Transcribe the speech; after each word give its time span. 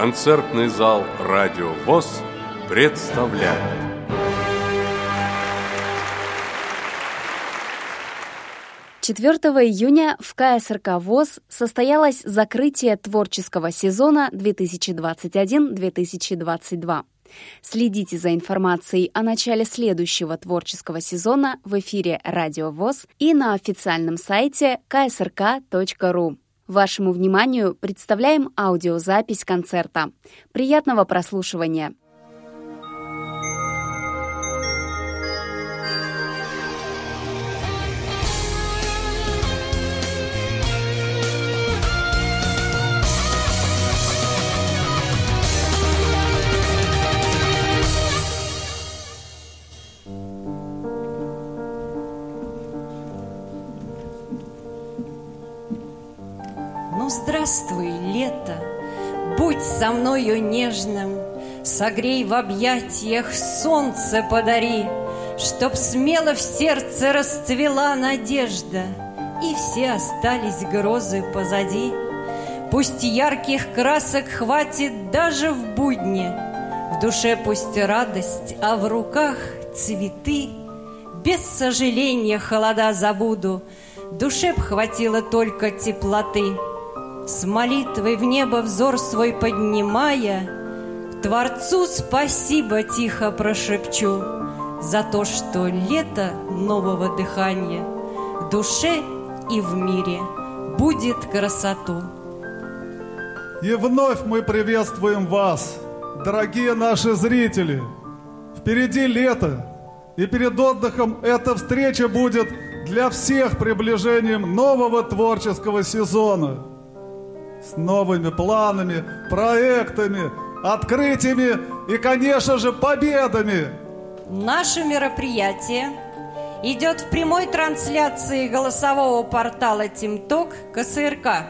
Концертный 0.00 0.68
зал 0.68 1.04
«Радио 1.18 1.74
ВОЗ» 1.84 2.22
представляет 2.70 3.60
Четвертого 9.02 9.62
июня 9.62 10.16
в 10.18 10.34
КСРК 10.34 11.02
ВОЗ 11.02 11.40
состоялось 11.50 12.22
закрытие 12.24 12.96
творческого 12.96 13.72
сезона 13.72 14.30
2021-2022. 14.32 17.02
Следите 17.60 18.16
за 18.16 18.32
информацией 18.32 19.10
о 19.12 19.22
начале 19.22 19.66
следующего 19.66 20.38
творческого 20.38 21.02
сезона 21.02 21.58
в 21.62 21.78
эфире 21.78 22.22
Радио 22.24 22.70
ВОЗ 22.70 23.06
и 23.18 23.34
на 23.34 23.52
официальном 23.52 24.16
сайте 24.16 24.78
ksrk.ru. 24.88 26.38
Вашему 26.70 27.10
вниманию 27.10 27.74
представляем 27.74 28.52
аудиозапись 28.56 29.44
концерта. 29.44 30.12
Приятного 30.52 31.04
прослушивания! 31.04 31.94
Здравствуй, 57.40 57.88
лето, 58.12 58.54
будь 59.38 59.62
со 59.62 59.92
мною 59.92 60.42
нежным, 60.42 61.16
Согрей 61.64 62.24
в 62.24 62.34
объятиях 62.34 63.32
солнце 63.34 64.22
подари, 64.30 64.84
Чтоб 65.38 65.74
смело 65.74 66.34
в 66.34 66.40
сердце 66.40 67.14
расцвела 67.14 67.94
надежда, 67.96 68.82
И 69.42 69.54
все 69.54 69.92
остались 69.92 70.70
грозы 70.70 71.22
позади. 71.32 71.92
Пусть 72.70 73.02
ярких 73.02 73.72
красок 73.72 74.28
хватит 74.28 75.10
даже 75.10 75.50
в 75.50 75.74
будне, 75.74 76.34
В 76.92 77.00
душе 77.00 77.38
пусть 77.42 77.76
радость, 77.78 78.54
а 78.60 78.76
в 78.76 78.86
руках 78.86 79.36
цветы. 79.74 80.50
Без 81.24 81.40
сожаления 81.40 82.38
холода 82.38 82.92
забуду, 82.92 83.62
Душе 84.12 84.52
б 84.52 84.60
хватило 84.60 85.22
только 85.22 85.70
теплоты— 85.70 86.52
с 87.26 87.44
молитвой 87.44 88.16
в 88.16 88.24
небо 88.24 88.62
взор 88.62 88.98
свой 88.98 89.32
поднимая, 89.32 90.60
Творцу 91.22 91.86
спасибо 91.86 92.82
тихо 92.82 93.30
прошепчу 93.30 94.22
За 94.80 95.02
то, 95.02 95.24
что 95.24 95.66
лето 95.66 96.32
нового 96.50 97.14
дыхания 97.16 97.84
В 97.84 98.48
душе 98.50 99.02
и 99.50 99.60
в 99.60 99.74
мире 99.74 100.20
будет 100.78 101.16
красоту. 101.26 102.02
И 103.62 103.74
вновь 103.74 104.24
мы 104.24 104.42
приветствуем 104.42 105.26
вас, 105.26 105.78
дорогие 106.24 106.72
наши 106.74 107.14
зрители. 107.14 107.82
Впереди 108.56 109.06
лето, 109.06 109.66
и 110.16 110.26
перед 110.26 110.58
отдыхом 110.58 111.18
эта 111.22 111.54
встреча 111.54 112.08
будет 112.08 112.48
для 112.86 113.10
всех 113.10 113.58
приближением 113.58 114.54
нового 114.54 115.02
творческого 115.02 115.82
сезона– 115.82 116.64
с 117.62 117.76
новыми 117.76 118.30
планами, 118.30 119.04
проектами, 119.28 120.30
открытиями 120.64 121.58
и, 121.92 121.98
конечно 121.98 122.58
же, 122.58 122.72
победами. 122.72 123.68
Наше 124.28 124.84
мероприятие 124.84 125.90
идет 126.62 127.00
в 127.00 127.10
прямой 127.10 127.46
трансляции 127.46 128.48
голосового 128.48 129.22
портала 129.22 129.88
ТимТок 129.88 130.54
КСРК. 130.72 131.46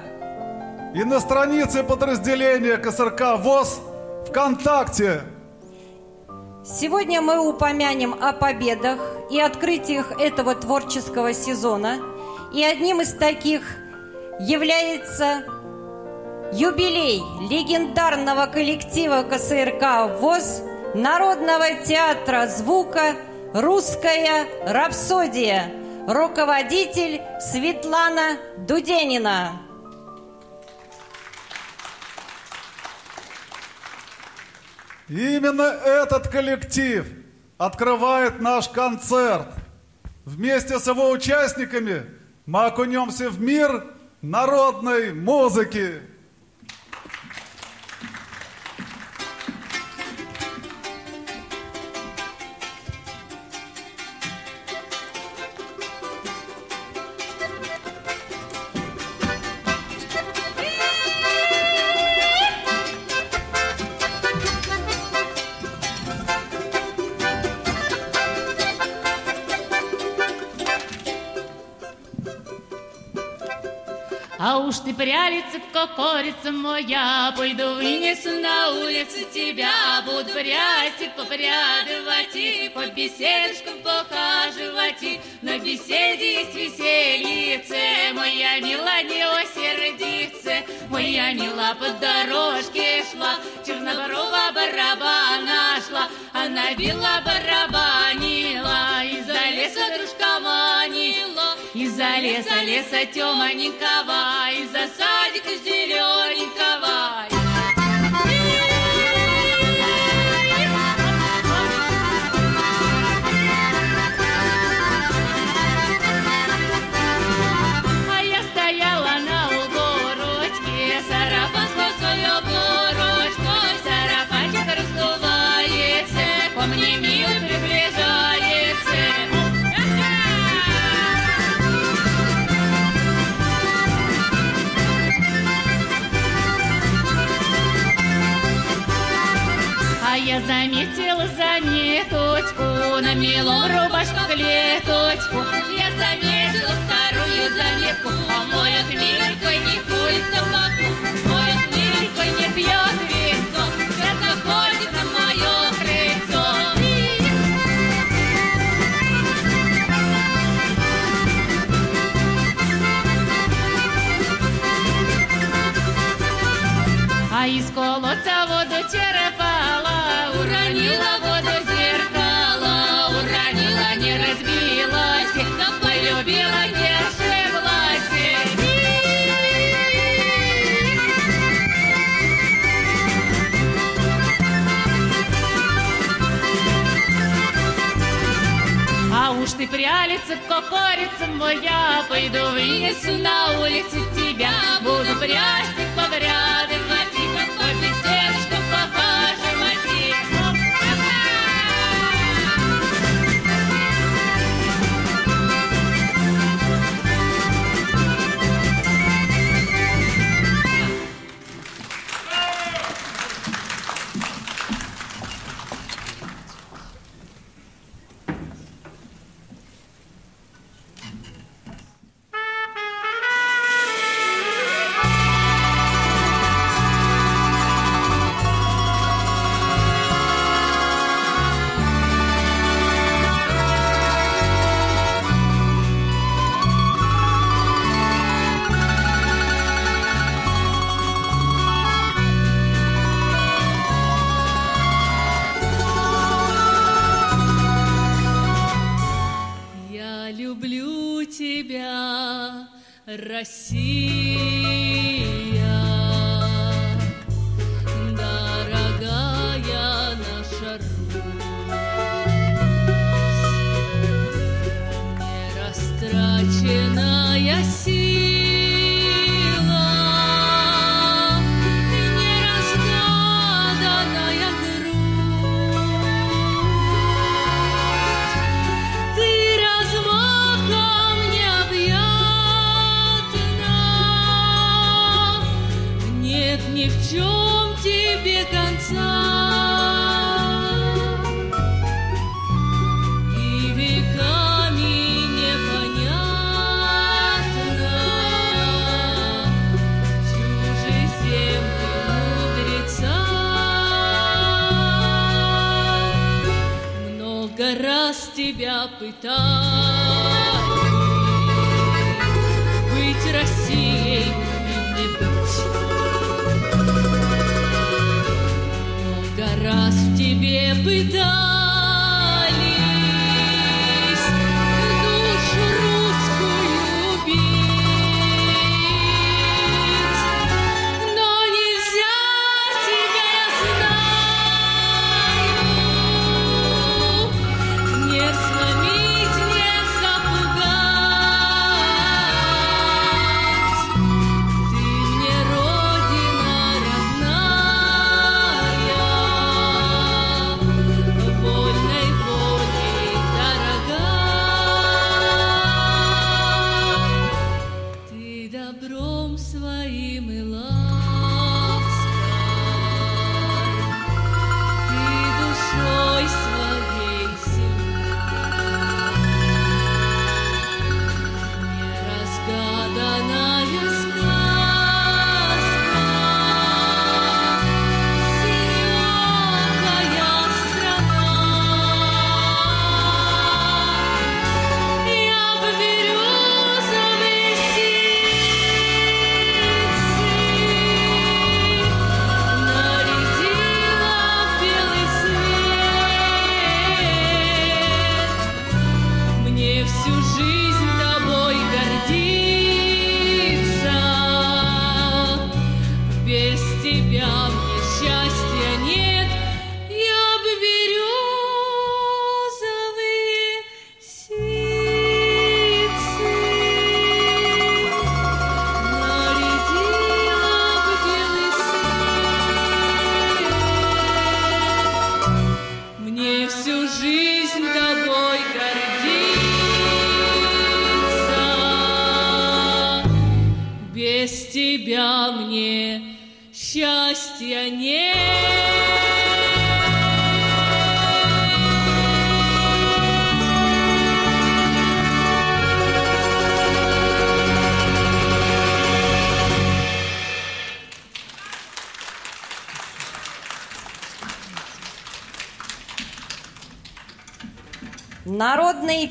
И 0.94 1.04
на 1.04 1.20
странице 1.20 1.84
подразделения 1.84 2.76
КСРК 2.76 3.38
ВОЗ 3.38 3.80
ВКонтакте. 4.28 5.22
Сегодня 6.64 7.20
мы 7.20 7.38
упомянем 7.38 8.14
о 8.20 8.32
победах 8.32 8.98
и 9.30 9.40
открытиях 9.40 10.20
этого 10.20 10.54
творческого 10.54 11.32
сезона. 11.32 11.98
И 12.52 12.62
одним 12.62 13.00
из 13.00 13.14
таких 13.14 13.62
является 14.40 15.44
Юбилей 16.52 17.22
легендарного 17.48 18.46
коллектива 18.46 19.22
КСРК 19.22 20.18
ВОЗ 20.20 20.62
Народного 20.96 21.76
театра 21.86 22.48
звука 22.48 23.14
«Русская 23.54 24.48
рапсодия». 24.66 25.70
Руководитель 26.08 27.20
Светлана 27.40 28.36
Дуденина. 28.66 29.62
Именно 35.08 35.62
этот 35.62 36.26
коллектив 36.26 37.06
открывает 37.58 38.40
наш 38.40 38.68
концерт. 38.68 39.54
Вместе 40.24 40.80
с 40.80 40.86
его 40.88 41.10
участниками 41.10 42.06
мы 42.46 42.64
окунемся 42.64 43.30
в 43.30 43.40
мир 43.40 43.84
народной 44.20 45.12
музыки. 45.12 46.09
Кокорица 75.80 76.52
моя, 76.52 77.32
Пойду 77.36 77.74
вынесу 77.74 78.30
на 78.40 78.70
улицу 78.72 79.24
тебя, 79.32 80.02
Буду 80.04 80.30
прясик 80.32 81.14
попрядывать 81.16 82.34
и 82.34 82.70
По 82.74 82.86
беседушкам 82.86 83.78
похаживать 83.82 85.02
и 85.02 85.20
На 85.42 85.58
беседе 85.58 86.40
есть 86.40 86.54
весельице, 86.54 88.12
Моя 88.14 88.60
мила 88.60 89.02
не 89.02 89.22
осердится, 89.22 90.52
Моя 90.88 91.32
мила 91.32 91.76
по 91.78 91.88
дорожке 92.00 93.04
шла, 93.10 93.36
Черноборова 93.66 94.52
бараба 94.54 95.40
нашла, 95.42 96.08
Она 96.32 96.74
била 96.74 97.22
барабанила, 97.24 99.04
Из-за 99.04 99.50
леса 99.56 99.96
дружка 99.96 100.40
манила, 100.40 101.56
Из-за 101.74 102.18
леса 102.18 102.62
леса 102.64 103.06
темненького, 103.06 104.50
Из-за 104.52 104.86
садика 104.96 105.29
Como 148.02 148.66
yo 148.66 148.84
tenía 148.88 149.28
el 149.28 149.38
cuello 149.38 149.79
нравится 191.00 191.26
моя, 191.36 192.04
пойду 192.08 192.50
вынесу 192.50 193.12
на 193.22 193.60
улице 193.60 194.00
тебя, 194.14 194.50
буду 194.82 195.18
прястик 195.18 195.88
поглядывать. 195.96 196.99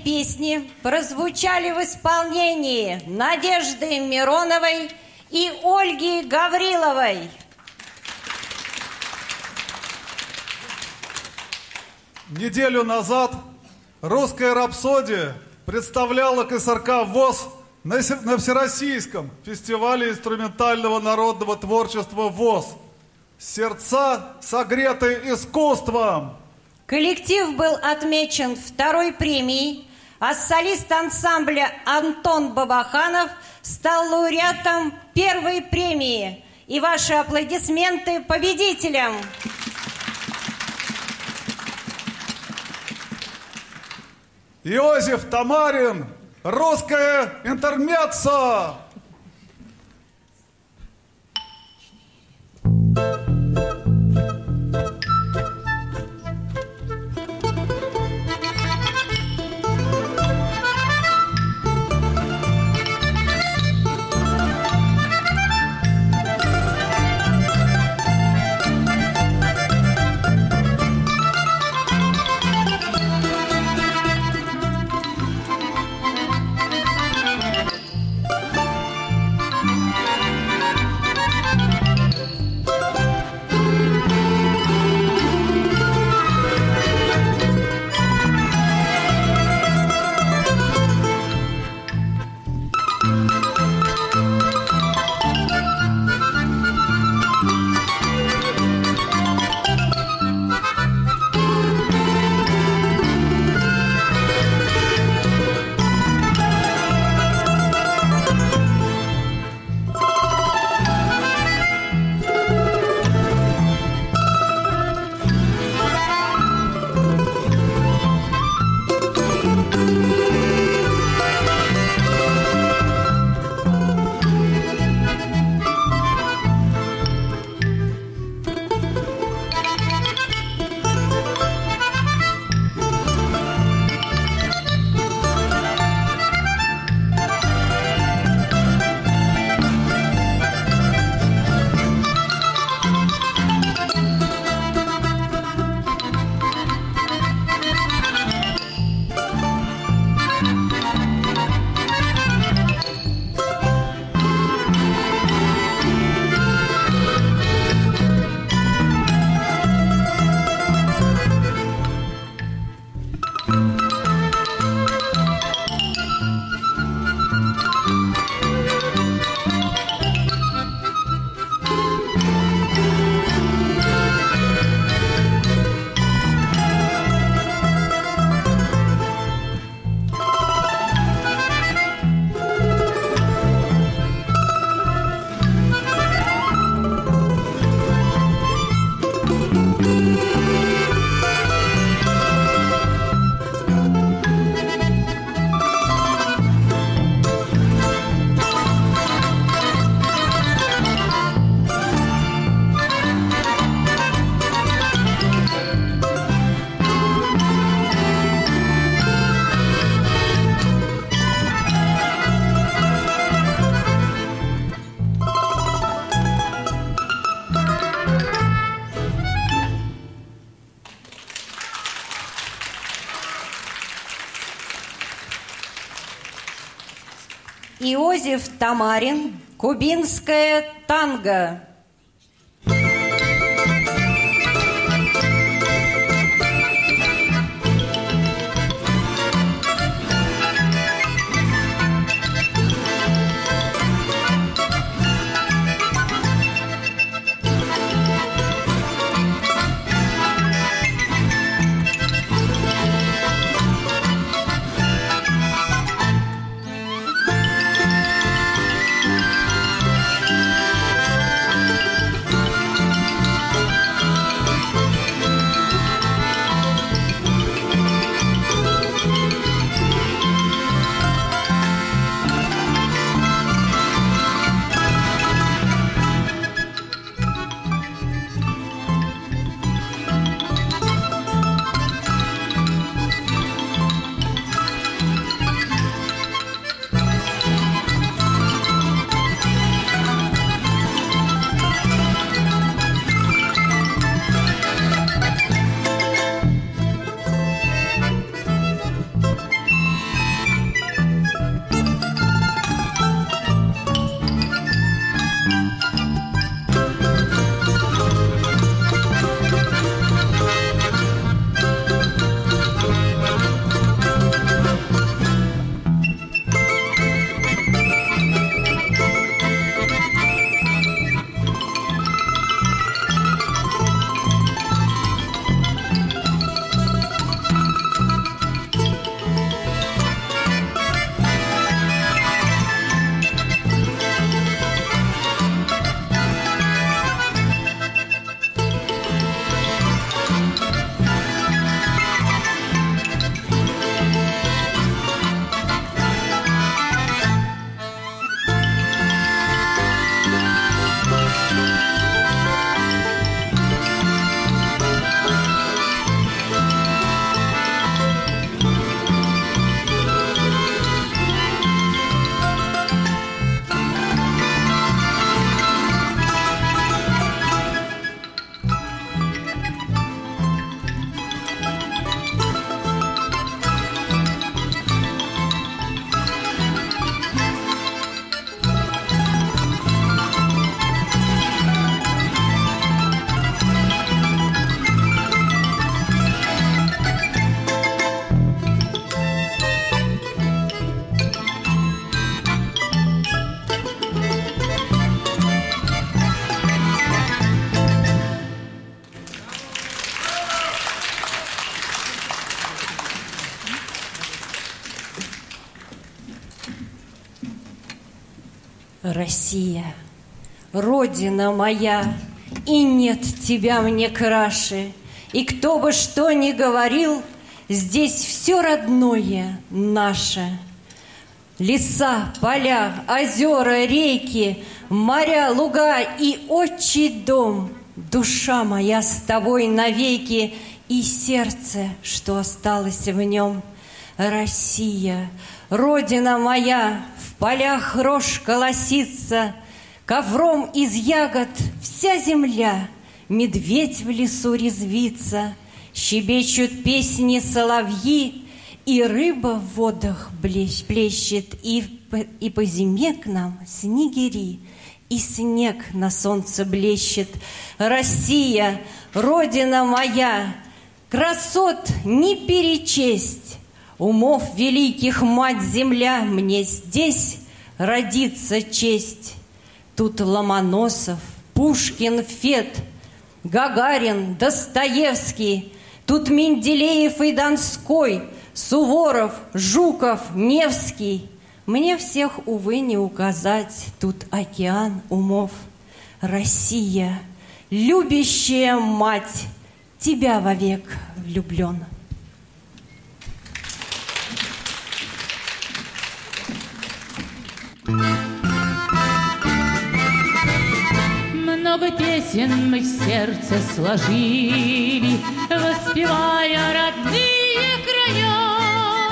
песни 0.04 0.70
прозвучали 0.82 1.72
в 1.72 1.84
исполнении 1.84 3.02
Надежды 3.08 4.00
Мироновой 4.00 4.92
и 5.30 5.52
Ольги 5.64 6.24
Гавриловой. 6.24 7.30
Неделю 12.30 12.84
назад 12.84 13.32
«Русская 14.02 14.54
рапсодия» 14.54 15.36
представляла 15.66 16.44
КСРК 16.44 17.06
ВОЗ 17.06 17.48
на 17.84 18.38
Всероссийском 18.38 19.32
фестивале 19.44 20.10
инструментального 20.10 21.00
народного 21.00 21.56
творчества 21.56 22.30
ВОЗ. 22.30 22.76
Сердца, 23.40 24.36
согреты 24.42 25.22
искусством! 25.26 26.38
Коллектив 26.86 27.56
был 27.56 27.76
отмечен 27.82 28.56
второй 28.56 29.14
премией 29.14 29.89
а 30.20 30.34
солист 30.34 30.92
ансамбля 30.92 31.72
Антон 31.86 32.54
Бабаханов 32.54 33.32
стал 33.62 34.10
лауреатом 34.10 34.94
первой 35.14 35.62
премии. 35.62 36.44
И 36.68 36.80
ваши 36.80 37.14
аплодисменты 37.14 38.22
победителям. 38.22 39.14
Иозеф 44.64 45.28
Тамарин, 45.30 46.06
русская 46.44 47.34
интермеццо. 47.44 48.78
Тамарин, 228.70 229.34
кубинская 229.58 230.64
танго. 230.86 231.69
Россия, 409.30 409.86
Родина 410.74 411.52
моя, 411.52 412.16
и 412.66 412.82
нет 412.82 413.22
тебя 413.22 413.80
мне 413.80 414.10
краше. 414.10 414.92
И 415.34 415.46
кто 415.46 415.78
бы 415.78 415.92
что 415.92 416.32
ни 416.32 416.52
говорил, 416.52 417.22
здесь 417.68 418.16
все 418.26 418.60
родное 418.60 419.62
наше. 419.70 420.58
Леса, 421.60 422.34
поля, 422.42 423.04
озера, 423.08 423.86
реки, 423.86 424.64
моря, 424.90 425.52
луга 425.52 426.00
и 426.02 426.48
отчий 426.50 427.22
дом. 427.22 427.70
Душа 427.96 428.64
моя 428.64 429.04
с 429.04 429.22
тобой 429.28 429.68
навеки, 429.68 430.56
и 430.88 431.04
сердце, 431.04 431.90
что 432.02 432.40
осталось 432.40 433.06
в 433.06 433.22
нем. 433.22 433.62
Россия, 434.18 435.30
Родина 435.70 436.40
моя, 436.40 437.06
полях 437.40 437.96
рожь 437.96 438.40
колосится, 438.40 439.56
Ковром 440.06 440.72
из 440.74 440.94
ягод 440.94 441.50
вся 441.82 442.18
земля, 442.18 442.90
Медведь 443.30 444.02
в 444.02 444.10
лесу 444.10 444.56
резвится, 444.56 445.56
Щебечут 445.94 446.84
песни 446.84 447.40
соловьи, 447.40 448.46
И 448.86 449.04
рыба 449.04 449.60
в 449.60 449.76
водах 449.76 450.32
плещет, 450.42 451.54
И, 451.64 451.84
и 452.40 452.50
по 452.50 452.66
зиме 452.66 453.14
к 453.14 453.28
нам 453.28 453.60
снегири, 453.68 454.60
И 455.10 455.20
снег 455.20 455.94
на 455.94 456.10
солнце 456.10 456.66
блещет. 456.66 457.30
Россия, 457.78 458.82
Родина 459.14 459.86
моя, 459.86 460.56
Красот 461.10 461.92
не 462.04 462.36
перечесть, 462.36 463.59
Умов 464.00 464.56
великих 464.56 465.22
мать 465.22 465.62
земля, 465.62 466.22
Мне 466.22 466.64
здесь 466.64 467.40
родится 467.78 468.62
честь. 468.62 469.36
Тут 469.96 470.22
Ломоносов, 470.22 471.20
Пушкин, 471.54 472.24
Фет, 472.24 472.78
Гагарин, 473.44 474.36
Достоевский, 474.36 475.74
Тут 476.06 476.30
Менделеев 476.30 477.20
и 477.20 477.34
Донской, 477.34 478.24
Суворов, 478.54 479.34
Жуков, 479.54 480.34
Невский. 480.34 481.30
Мне 481.66 481.98
всех, 481.98 482.48
увы, 482.48 482.80
не 482.80 482.98
указать, 482.98 483.88
Тут 484.00 484.26
океан 484.32 485.02
умов. 485.10 485.52
Россия, 486.22 487.20
любящая 487.70 488.78
мать, 488.78 489.46
Тебя 490.00 490.40
вовек 490.40 490.86
влюблен. 491.18 491.84
Много 501.34 501.92
песен 501.92 502.70
мы 502.70 502.82
в 502.82 502.86
сердце 502.86 503.56
сложили, 503.74 505.18
Воспевая 505.50 506.74
родные 506.74 507.78
края. 507.84 509.10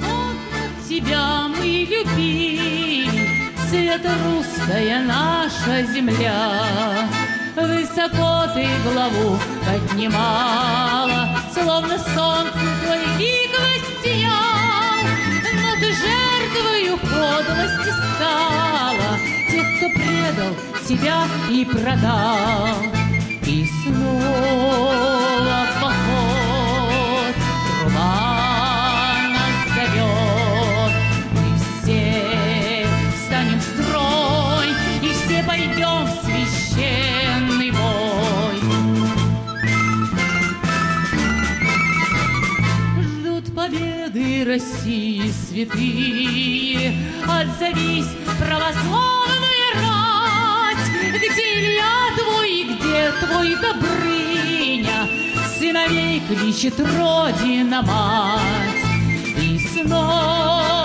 От 0.00 0.88
тебя 0.88 1.46
мы 1.48 1.86
любили, 1.88 3.30
Свет 3.70 4.04
русская 4.24 5.00
наша 5.02 5.84
земля. 5.92 7.08
Высоко 7.54 8.46
ты 8.54 8.66
главу 8.90 9.38
поднимала, 9.64 11.28
Словно 11.52 11.96
солнце 11.98 12.58
твой 12.82 13.04
лик 13.18 13.52
воссиял, 13.58 14.47
подлости 17.48 17.92
стала, 18.16 19.18
Тех, 19.50 19.66
кто 19.76 19.88
предал 19.90 20.54
тебя 20.86 21.26
и 21.50 21.64
продал. 21.64 22.76
И 23.46 23.66
снова 23.82 25.67
России 44.58 45.30
святые, 45.30 46.92
Отзовись, 47.22 48.10
православная 48.40 49.70
рать, 49.76 50.88
Где 51.16 51.60
Илья 51.60 51.98
твой, 52.16 52.64
где 52.64 53.12
твой 53.24 53.54
Добрыня, 53.54 55.08
Сыновей 55.56 56.20
кличет 56.28 56.80
Родина-мать. 56.80 58.40
И 59.40 59.60
снова 59.60 60.77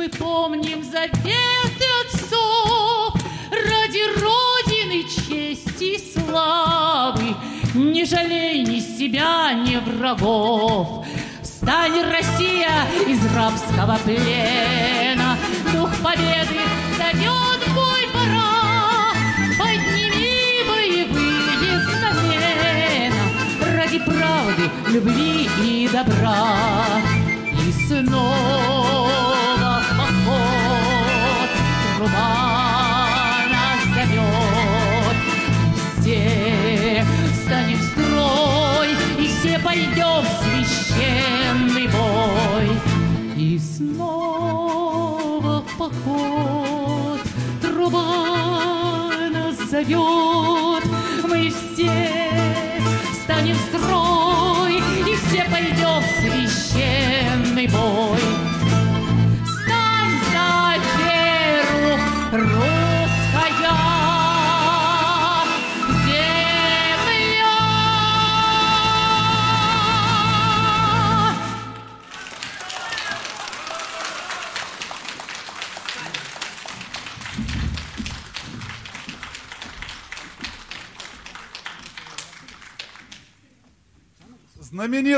мы 0.00 0.08
помним 0.08 0.82
заветы 0.82 1.84
отцов 2.02 3.14
Ради 3.50 4.02
Родины 4.18 5.04
чести 5.04 5.96
и 5.96 5.98
славы. 5.98 7.36
Не 7.74 8.06
жалей 8.06 8.62
ни 8.62 8.80
себя, 8.80 9.52
ни 9.52 9.76
врагов. 9.76 11.04
Встань, 11.42 12.00
Россия, 12.10 12.86
из 13.06 13.20
рабского 13.34 13.98
плена, 14.02 15.36
Дух 15.74 15.90
победы 16.02 16.60
зовет 16.96 17.60
бой 17.74 18.08
пора. 18.14 19.12
Подними 19.58 20.62
боевые 20.66 21.78
знамена 21.82 23.76
Ради 23.76 23.98
правды, 23.98 24.70
любви 24.88 25.50
и 25.62 25.90
добра. 25.92 26.56
И 27.68 27.72
снова 27.86 28.99
труба 32.00 33.44
нас 33.50 33.80
зовет. 33.94 35.16
Все 36.00 37.04
встанем 37.34 37.78
в 37.78 37.82
строй, 37.82 38.90
и 39.18 39.28
все 39.28 39.58
пойдем 39.58 40.24
в 40.24 40.28
священный 40.40 41.88
бой. 41.88 42.70
И 43.36 43.58
снова 43.58 45.60
в 45.60 45.76
поход 45.76 47.20
труба 47.60 49.10
нас 49.30 49.56
зовет. 49.70 50.84
Мы 51.28 51.50
все 51.50 51.92
встанем 53.12 53.56
в 53.56 53.60
строй, 53.76 54.76
и 54.76 55.14
все 55.16 55.44
пойдем 55.50 56.00
в 56.00 56.06
священный 56.22 57.66
бой. 57.66 58.19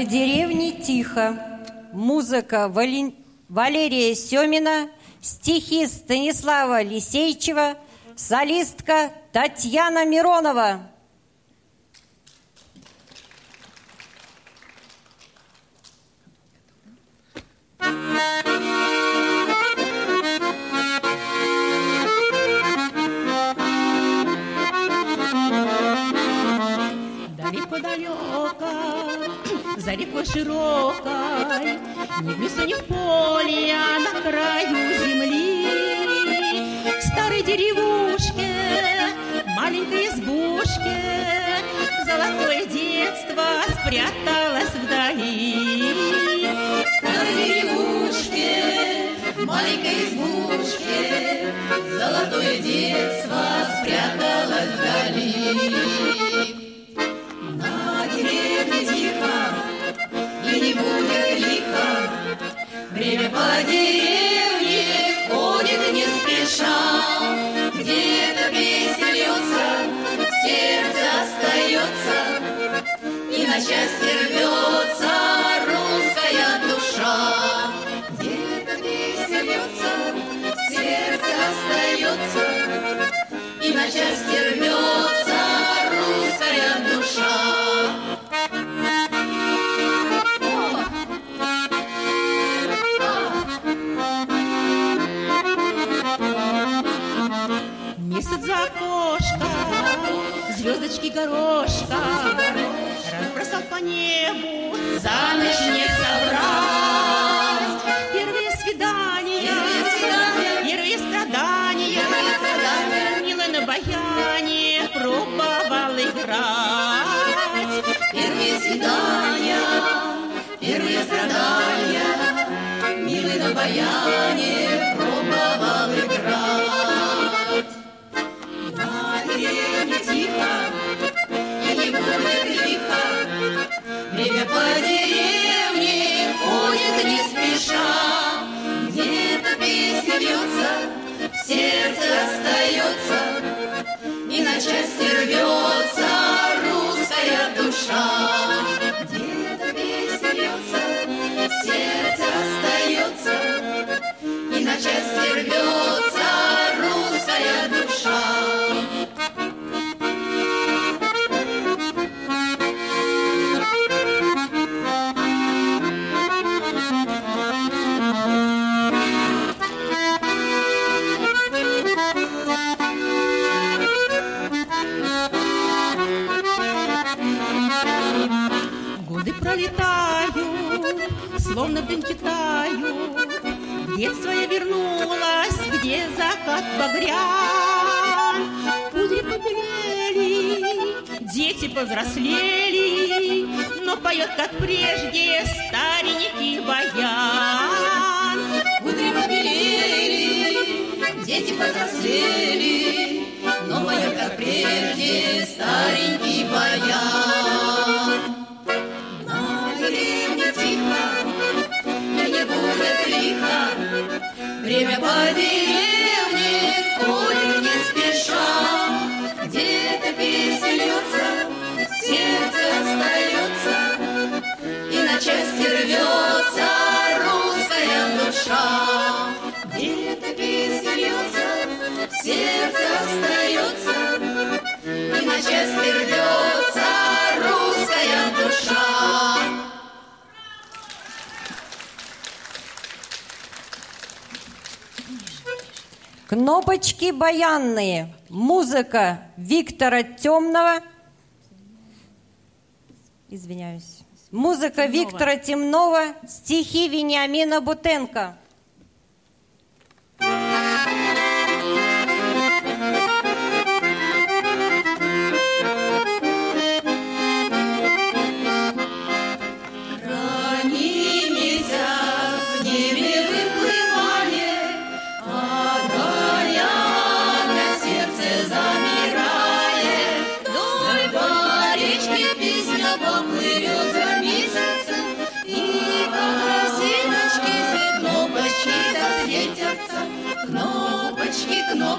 На 0.00 0.06
деревне 0.06 0.72
тихо. 0.72 1.36
Музыка 1.92 2.70
Вален- 2.74 3.12
Валерия 3.50 4.14
Семина, 4.14 4.88
стихи 5.20 5.86
Станислава 5.86 6.82
Лисейчева, 6.82 7.74
солистка 8.16 9.10
Татьяна 9.30 10.06
Миронова. 10.06 10.80
За 29.80 29.92
рекой 29.92 30.26
широкой, 30.26 31.78
Не 32.22 32.34
в 32.34 32.40
лесу, 32.40 32.66
не 32.66 32.74
в 32.74 32.84
поле, 32.84 33.72
а 33.72 33.98
на 33.98 34.20
краю 34.20 34.98
земли. 34.98 35.66
В 36.84 37.02
старой 37.02 37.42
деревушке, 37.42 38.48
маленькой 39.46 40.08
избушке, 40.08 41.00
Золотое 42.04 42.66
детство 42.66 43.44
спряталось 43.80 44.74
вдали. 44.84 45.94
В 46.84 46.88
старой 46.98 47.34
деревушке, 47.36 48.48
маленькой 49.46 49.96
избушке, 50.04 51.54
Золотое 51.98 52.58
детство 52.58 53.42
спряталось 53.80 54.74
вдали. 54.74 55.34
На 57.56 58.06
деревне 58.08 58.80
тихо, 58.84 59.39
не 60.60 60.74
будет 60.74 61.38
лихо, 61.38 62.10
Время 62.90 63.30
по 63.30 63.62
деревне 63.66 65.28
ходит 65.30 65.92
не 65.92 66.04
спеша, 66.04 66.82
Где-то 67.74 68.50
песня 68.50 69.12
льется, 69.12 69.66
сердце 70.44 71.02
остается, 71.22 72.18
И 73.30 73.46
на 73.46 73.54
счастье 73.54 74.12
рвется 74.26 75.14
русская 75.66 76.50
душа. 76.68 77.72
Где-то 78.18 78.76
песня 78.82 79.40
льется, 79.42 79.92
сердце 80.68 81.32
остается, 81.48 82.44
И 83.62 83.72
на 83.72 83.84
счастье 83.84 84.50
рвется 84.50 85.19
звездочки 100.90 101.10
горошка. 101.10 101.96
Разбросал 103.20 103.62
по 103.70 103.76
небу, 103.76 104.76
за 104.98 105.10
ночь 105.36 105.60
не 105.72 105.86
собрать 106.00 106.90
Первые 108.12 108.50
свидания, 108.62 109.52
первые 110.64 110.98
страдания. 110.98 112.02
Мило 113.24 113.46
на 113.52 113.66
баяне 113.66 114.88
пробовал 114.92 115.98
играть. 115.98 117.04
Первые 118.12 118.60
свидания, 118.60 119.62
первые 120.60 121.02
страдания. 121.04 122.08
Милый 122.96 123.38
на 123.38 123.54
баяне 123.54 124.59
по 134.50 134.80
деревне 134.80 136.34
ходит 136.42 137.04
не 137.04 137.20
спеша. 137.30 138.42
Где-то 138.88 139.56
в 141.32 141.46
сердце 141.46 142.08
остается, 142.24 143.18
И 144.28 144.42
на 144.42 144.54
части 144.54 145.06
рвется 145.16 146.08
русская 146.64 147.44
душа. 147.56 148.08
Где-то 149.02 149.68
в 151.46 151.52
сердце 151.64 152.26
остается, 152.42 153.36
И 154.22 154.64
на 154.64 154.74
части 154.74 155.32
рвется 155.32 156.19
детство 184.00 184.30
я 184.30 184.46
вернулась, 184.46 185.58
где 185.74 186.08
закат 186.16 186.64
багрян. 186.78 188.48
Кудри 188.90 189.20
побелели, 189.20 190.96
дети 191.34 191.68
повзрослели, 191.68 193.46
Но 193.84 193.98
поет, 193.98 194.30
как 194.38 194.52
прежде, 194.56 195.44
старенький 195.44 196.60
баян. 196.60 198.38
Кудри 198.82 199.10
побелели, 199.12 200.56
дети 201.26 201.52
повзрослели, 201.52 203.26
Но 203.68 203.84
поет, 203.84 204.16
как 204.18 204.34
прежде, 204.38 205.46
старенький 205.46 206.44
баян. 206.44 207.99
Время 214.70 215.00
по 215.00 215.34
деревне 215.34 216.72
ходит 217.00 217.60
не 217.60 217.76
спеша, 217.88 218.38
Где-то 219.46 220.12
песня 220.16 220.70
льется, 220.74 221.26
сердце 222.00 222.62
остается, 222.78 223.76
И 224.92 225.02
на 225.02 225.14
части 225.14 225.66
рвется 225.66 226.68
русская 227.18 228.02
душа. 228.24 228.64
Где-то 229.74 230.28
песня 230.36 230.92
льется, 230.94 231.46
сердце 232.22 232.84
остается, 233.02 233.96
И 234.84 235.26
на 235.26 235.34
части 235.42 235.90
рвется 235.90 236.59
Кнопочки 246.30 247.10
баянные. 247.10 248.14
Музыка 248.28 249.20
Виктора 249.36 250.04
Темного. 250.04 250.80
Извиняюсь. 253.28 254.02
Музыка 254.30 254.86
Виктора 254.86 255.34
Темного. 255.38 256.14
Стихи 256.28 256.86
Вениамина 256.88 257.60
Бутенко. 257.60 258.36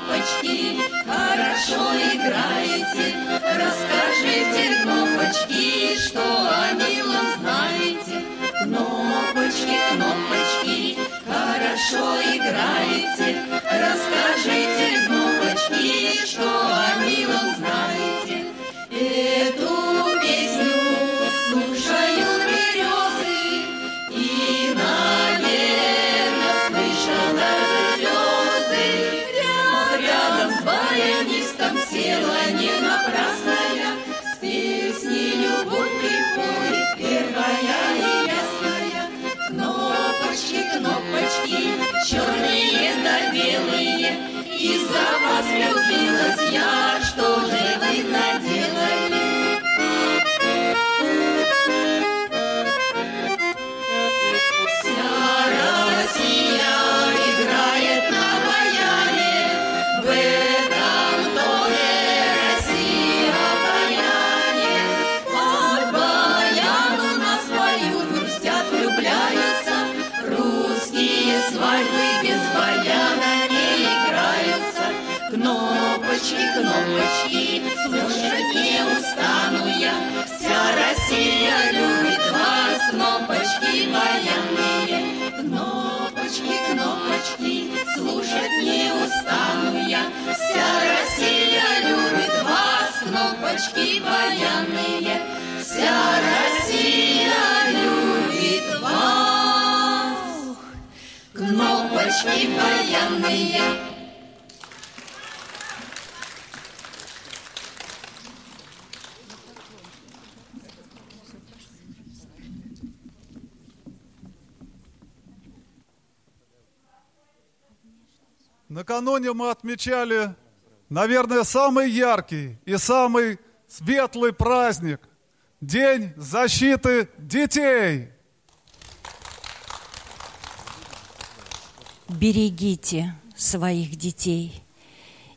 Кнопочки, 0.02 0.80
хорошо 1.06 1.94
играете, 1.96 3.16
Расскажите, 3.44 4.82
кнопочки, 4.84 5.98
что 6.00 6.22
о 6.22 6.74
милом 6.74 7.28
знаете. 7.40 8.26
Кнопочки, 8.64 9.78
кнопочки, 9.92 10.98
хорошо 11.26 12.20
играете, 12.22 13.44
Расскажите, 13.64 15.08
кнопочки, 15.08 16.26
что 16.26 16.50
о 16.50 17.06
милом 17.06 17.56
знаете. 17.58 18.21
Белые, 44.62 44.76
Из-за 44.76 45.20
вас 45.26 45.46
влюбилась 45.46 46.52
я, 46.52 47.02
что 47.02 47.42
же 47.46 47.61
Вся 90.34 90.70
Россия 90.92 91.64
любит 91.84 92.44
вас, 92.44 92.92
кнопочки 93.02 94.02
баянные. 94.02 95.22
Вся 95.60 96.20
Россия 96.28 97.34
любит 97.70 98.82
вас, 98.82 100.18
кнопочки 101.34 102.50
баянные. 102.58 103.91
Накануне 118.72 119.34
мы 119.34 119.50
отмечали, 119.50 120.34
наверное, 120.88 121.44
самый 121.44 121.92
яркий 121.92 122.58
и 122.64 122.78
самый 122.78 123.38
светлый 123.68 124.32
праздник– 124.32 125.02
День 125.60 126.14
защиты 126.16 127.10
детей. 127.18 128.08
Берегите 132.08 133.14
своих 133.36 133.98
детей. 133.98 134.64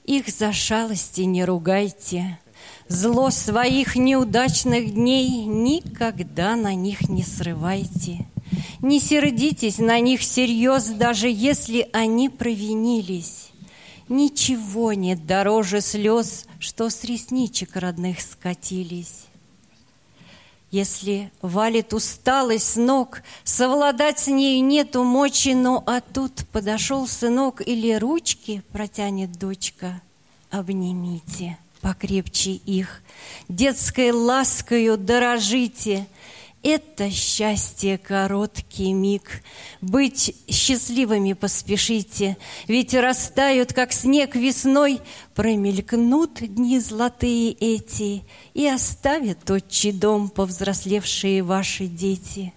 Их 0.05 0.29
за 0.29 0.53
шалости 0.53 1.23
не 1.23 1.45
ругайте. 1.45 2.39
Зло 2.87 3.31
своих 3.31 3.97
неудачных 3.97 4.95
дней 4.95 5.45
никогда 5.45 6.55
на 6.55 6.75
них 6.75 7.09
не 7.09 7.25
срывайте. 7.25 8.29
Не 8.81 9.01
сердитесь 9.01 9.79
на 9.79 10.01
них 10.01 10.21
всерьез, 10.21 10.87
даже 10.89 11.29
если 11.29 11.89
они 11.93 12.29
провинились. 12.29 13.51
Ничего 14.09 14.93
нет 14.93 15.27
дороже 15.27 15.81
слез, 15.81 16.47
что 16.59 16.91
с 16.91 17.05
ресничек 17.05 17.77
родных 17.77 18.21
скатились. 18.21 19.25
Если 20.71 21.31
валит 21.41 21.95
усталость 21.95 22.73
с 22.73 22.77
ног, 22.77 23.23
совладать 23.45 24.19
с 24.19 24.27
нею 24.27 24.65
нету 24.65 25.05
мочи, 25.05 25.55
но 25.55 25.83
а 25.87 26.01
тут 26.01 26.47
подошел 26.53 27.07
сынок 27.07 27.63
или 27.65 27.95
ручки 27.95 28.63
протянет 28.73 29.33
дочка, 29.39 30.03
обнимите 30.51 31.57
покрепче 31.85 32.53
их, 32.53 33.03
детской 33.51 34.11
ласкою 34.11 34.97
дорожите. 34.97 36.07
Это 36.65 37.11
счастье 37.11 37.99
короткий 37.99 38.95
миг. 38.95 39.43
Быть 39.83 40.35
счастливыми 40.49 41.35
поспешите, 41.35 42.39
ведь 42.67 42.95
растают, 42.95 43.75
как 43.75 43.93
снег 43.93 44.35
весной, 44.35 45.03
промелькнут 45.35 46.41
дни 46.41 46.81
золотые 46.81 47.53
эти 47.53 48.23
и 48.55 48.67
оставят 48.67 49.51
отчий 49.51 49.93
дом 49.93 50.31
повзрослевшие 50.31 51.43
ваши 51.43 51.87
дети. 51.87 52.55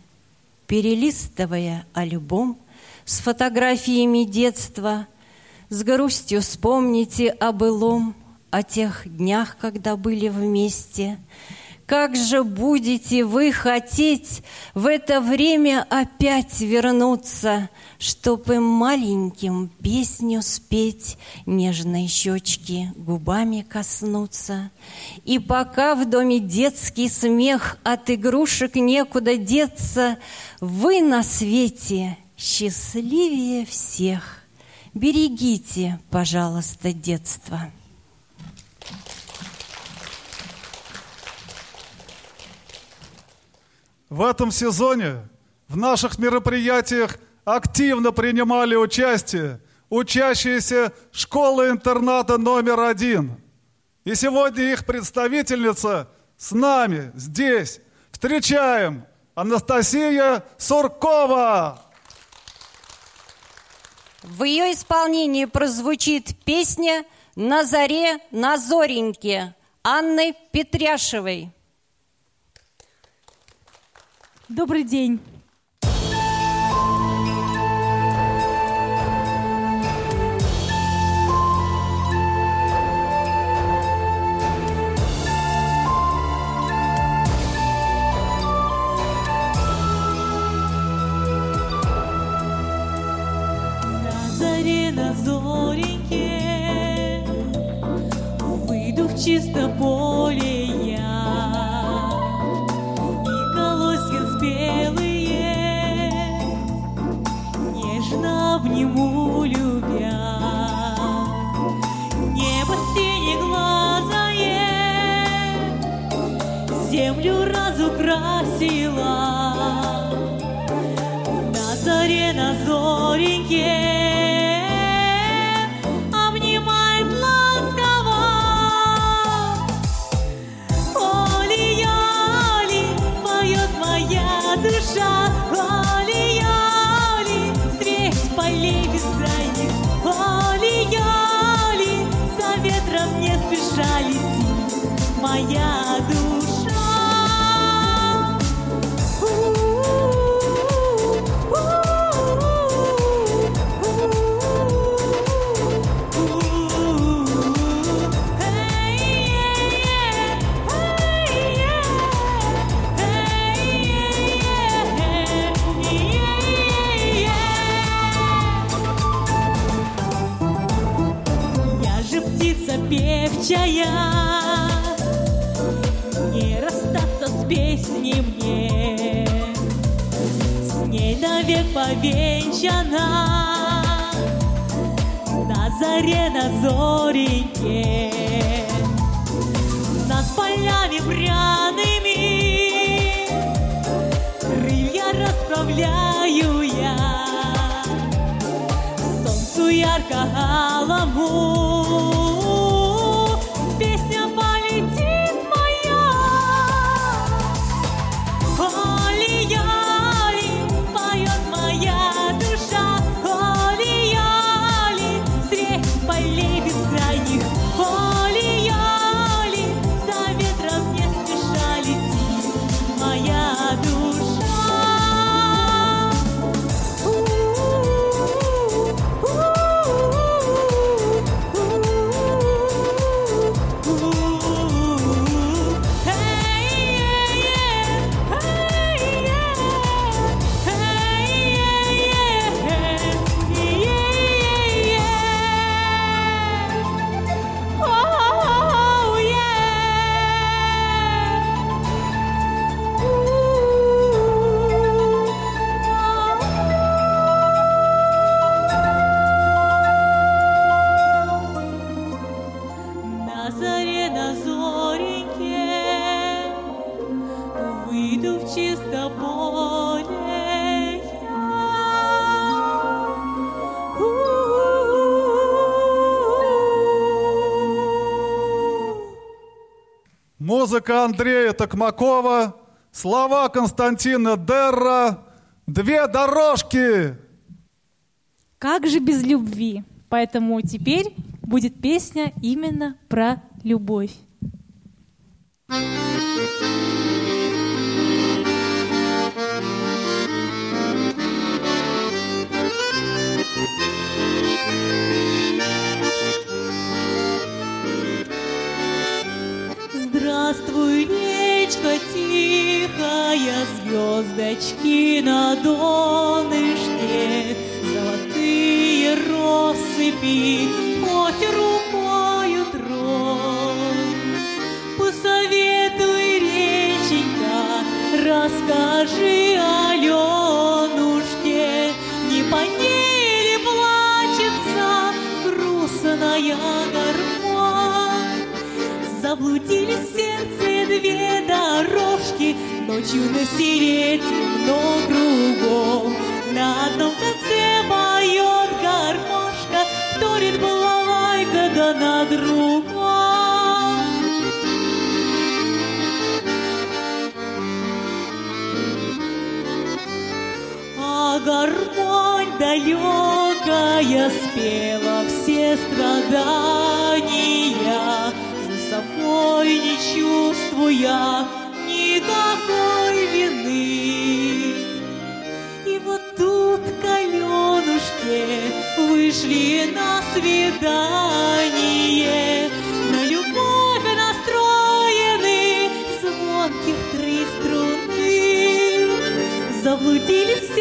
перелистывая 0.68 1.86
альбом 1.94 2.58
с 3.04 3.20
фотографиями 3.20 4.24
детства, 4.24 5.08
с 5.68 5.84
грустью 5.84 6.42
вспомните 6.42 7.30
о 7.30 7.52
былом, 7.52 8.16
о 8.52 8.64
тех 8.64 9.04
днях, 9.06 9.58
когда 9.60 9.98
были 9.98 10.30
вместе. 10.30 11.18
Как 11.88 12.18
же 12.18 12.44
будете 12.44 13.24
вы 13.24 13.54
хотеть 13.54 14.44
в 14.74 14.88
это 14.88 15.22
время 15.22 15.88
опять 15.90 16.60
вернуться, 16.60 17.70
Чтоб 17.98 18.50
им 18.52 18.64
маленьким 18.64 19.70
песню 19.82 20.42
спеть, 20.42 21.18
Нежной 21.46 22.08
щечки 22.08 22.92
губами 22.98 23.62
коснуться. 23.62 24.70
И 25.24 25.40
пока 25.40 25.96
в 25.96 26.10
доме 26.10 26.40
детский 26.40 27.08
смех, 27.08 27.78
От 27.84 28.10
игрушек 28.10 28.76
некуда 28.76 29.38
деться, 29.38 30.18
Вы 30.60 31.00
на 31.00 31.24
свете 31.24 32.18
счастливее 32.38 33.66
всех. 33.66 34.44
Берегите, 34.94 36.02
пожалуйста, 36.10 36.92
детство. 36.92 37.72
В 44.10 44.24
этом 44.24 44.52
сезоне 44.52 45.28
в 45.68 45.78
наших 45.78 46.18
мероприятиях 46.18 47.18
активно 47.46 48.12
принимали 48.12 48.76
участие 48.76 49.60
учащиеся 49.90 50.94
школы-интерната 51.12 52.38
номер 52.38 52.80
один. 52.80 53.42
И 54.04 54.16
сегодня 54.16 54.72
их 54.72 54.86
представительница 54.86 56.10
с 56.38 56.52
нами 56.52 57.12
здесь. 57.16 57.80
Встречаем 58.12 59.06
Анастасия 59.36 60.44
Суркова. 60.58 61.82
В 64.24 64.44
ее 64.44 64.74
исполнении 64.74 65.46
прозвучит 65.46 66.44
песня 66.44 67.06
«На 67.36 67.64
заре, 67.64 68.18
на 68.32 68.58
зореньке» 68.58 69.56
Анны 69.84 70.36
Петряшевой. 70.52 71.54
Добрый 74.50 74.84
день. 74.84 75.20
Зореньке 95.24 97.26
Выйду 98.40 99.08
в 99.08 99.22
чисто 99.22 99.68
поле 99.78 100.57
Обниму, 108.78 109.44
любя. 109.44 110.14
Небо 112.36 112.76
синеглазое 112.94 114.62
Землю 116.92 117.46
разукрасила. 117.46 119.16
На 121.54 121.76
заре, 121.76 122.34
на 122.34 122.54
зореньке 122.66 124.07
повенчана, 182.58 183.08
на 185.48 185.70
заре, 185.80 186.30
на 186.30 186.50
зореньке, 186.62 188.12
над 190.08 190.26
полями 190.36 191.00
пряными, 191.00 192.20
крылья 194.42 195.06
расправляю 195.14 196.62
я 196.62 196.98
солнцу 199.24 199.70
ярко-алому. 199.70 201.67
Музыка 280.88 281.04
Андрея 281.04 281.52
Токмакова, 281.52 282.56
слова 282.94 283.50
Константина 283.50 284.38
Дерра, 284.38 285.20
две 285.66 286.08
дорожки. 286.08 287.18
Как 288.58 288.88
же 288.88 289.00
без 289.00 289.22
любви? 289.22 289.84
Поэтому 290.08 290.62
теперь 290.62 291.14
будет 291.42 291.82
песня 291.82 292.32
именно 292.42 292.96
про 293.10 293.44
любовь. 293.66 294.14
Ночечка 311.68 312.00
тихая, 312.14 313.66
звездочки 313.76 315.22
на 315.22 315.56
донышке, 315.58 317.26
Золотые 317.84 319.16
россыпи, 319.16 320.70
хоть 321.02 321.46
рукою 321.54 322.64
тронь. 322.72 324.38
Посоветуй, 324.98 326.40
реченька, 326.40 327.60
расскажи 328.14 329.60
Аленушке, 329.90 331.66
Не 332.32 332.42
по 332.50 332.62
ней 332.80 333.44
ли 333.44 333.58
плачется 333.66 334.88
грустная 335.44 336.56
горба? 336.94 338.14
Заблудились 339.22 340.08
сердце 340.16 340.68
дверь, 340.88 341.37
дорожки, 341.78 342.56
Ночью 342.88 343.30
на 343.32 343.46
селе 343.46 344.18
темно 344.18 344.82
кругом. 345.08 346.16
На 346.54 346.86
одном 346.88 347.12
конце 347.12 347.84
поет 347.90 348.70
гармошка, 348.82 349.82
Вторит 350.16 350.60
балалайка, 350.60 351.70
да 351.76 351.94
на 351.94 352.26
другом. 352.26 352.96
А 361.00 361.40
гармонь 361.40 362.58
далекая 362.58 364.32
спела 364.32 365.26
все 365.28 365.78
страдания, 365.78 367.14
За 368.66 368.78
собой 368.90 369.68
не 369.80 369.96
чувствуя 370.16 371.47
вышли 379.38 379.92
на 379.94 380.22
свидание, 380.34 380.70
На 383.12 383.24
любовь 383.26 384.04
настроены 384.16 385.90
звонких 386.22 386.98
три 387.12 387.46
струны. 387.60 389.08
Заблудились 389.84 390.77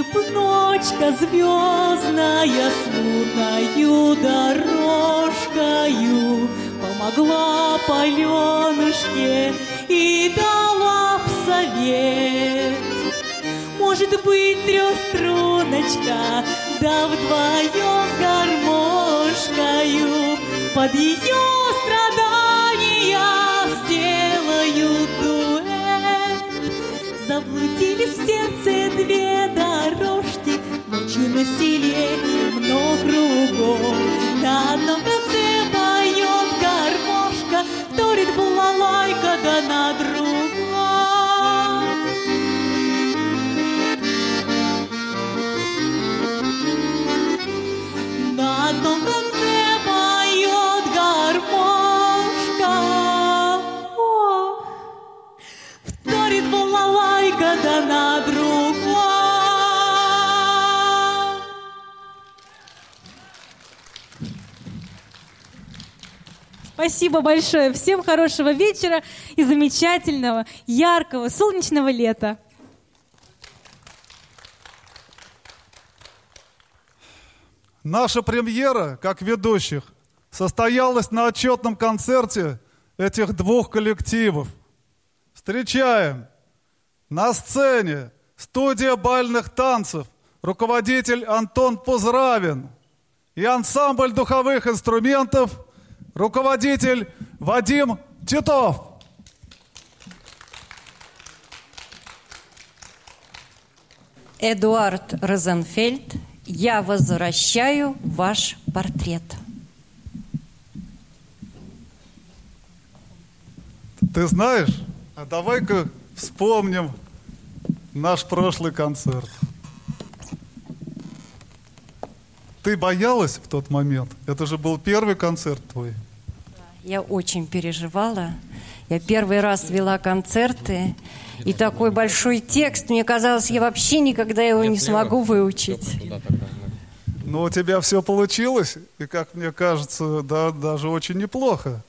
Б 0.00 0.30
ночка 0.30 1.12
звездная 1.12 2.70
смутною 2.82 4.16
дорожкою 4.22 5.58
Помогла 6.80 7.78
Паленушке 7.86 9.52
и 9.88 10.34
дала 10.34 11.18
б 11.18 11.20
совет. 11.44 12.78
Может 13.78 14.10
быть, 14.24 14.64
трехструночка, 14.64 16.42
да 16.80 17.08
вдвоем 17.08 18.06
с 18.08 18.18
гармошкою 18.18 20.10
Под 20.74 20.94
ее 20.94 21.42
страдания 21.84 22.21
Спасибо 66.82 67.20
большое. 67.20 67.72
Всем 67.72 68.02
хорошего 68.02 68.52
вечера 68.52 69.04
и 69.36 69.44
замечательного, 69.44 70.46
яркого, 70.66 71.28
солнечного 71.28 71.92
лета. 71.92 72.40
Наша 77.84 78.22
премьера, 78.22 78.98
как 79.00 79.22
ведущих, 79.22 79.84
состоялась 80.32 81.12
на 81.12 81.28
отчетном 81.28 81.76
концерте 81.76 82.58
этих 82.96 83.36
двух 83.36 83.70
коллективов. 83.70 84.48
Встречаем 85.34 86.26
на 87.08 87.32
сцене 87.32 88.10
студия 88.34 88.96
бальных 88.96 89.50
танцев, 89.50 90.08
руководитель 90.42 91.24
Антон 91.26 91.78
Пузравин 91.78 92.70
и 93.36 93.44
ансамбль 93.44 94.10
духовых 94.10 94.66
инструментов, 94.66 95.64
руководитель 96.14 97.08
Вадим 97.38 97.98
Титов. 98.26 98.92
Эдуард 104.38 105.14
Розенфельд, 105.22 106.14
я 106.46 106.82
возвращаю 106.82 107.96
ваш 108.02 108.56
портрет. 108.74 109.22
Ты 114.12 114.26
знаешь, 114.26 114.82
а 115.14 115.24
давай-ка 115.24 115.88
вспомним 116.16 116.92
наш 117.94 118.24
прошлый 118.26 118.72
концерт. 118.72 119.30
Ты 122.62 122.76
боялась 122.76 123.40
в 123.42 123.48
тот 123.48 123.70
момент? 123.70 124.10
Это 124.26 124.46
же 124.46 124.56
был 124.56 124.78
первый 124.78 125.16
концерт 125.16 125.60
твой. 125.72 125.94
Я 126.84 127.00
очень 127.00 127.46
переживала. 127.46 128.30
Я 128.88 129.00
первый 129.00 129.40
раз 129.40 129.70
вела 129.70 129.98
концерты, 129.98 130.94
и 131.44 131.52
такой 131.52 131.90
большой 131.90 132.40
текст, 132.40 132.90
мне 132.90 133.04
казалось, 133.04 133.50
я 133.50 133.60
вообще 133.60 134.00
никогда 134.00 134.42
его 134.42 134.64
не 134.64 134.78
смогу 134.78 135.22
выучить. 135.22 136.02
Но 137.24 137.44
у 137.44 137.50
тебя 137.50 137.80
все 137.80 138.02
получилось, 138.02 138.76
и, 138.98 139.06
как 139.06 139.34
мне 139.34 139.52
кажется, 139.52 140.22
да, 140.22 140.50
даже 140.50 140.88
очень 140.88 141.16
неплохо. 141.16 141.82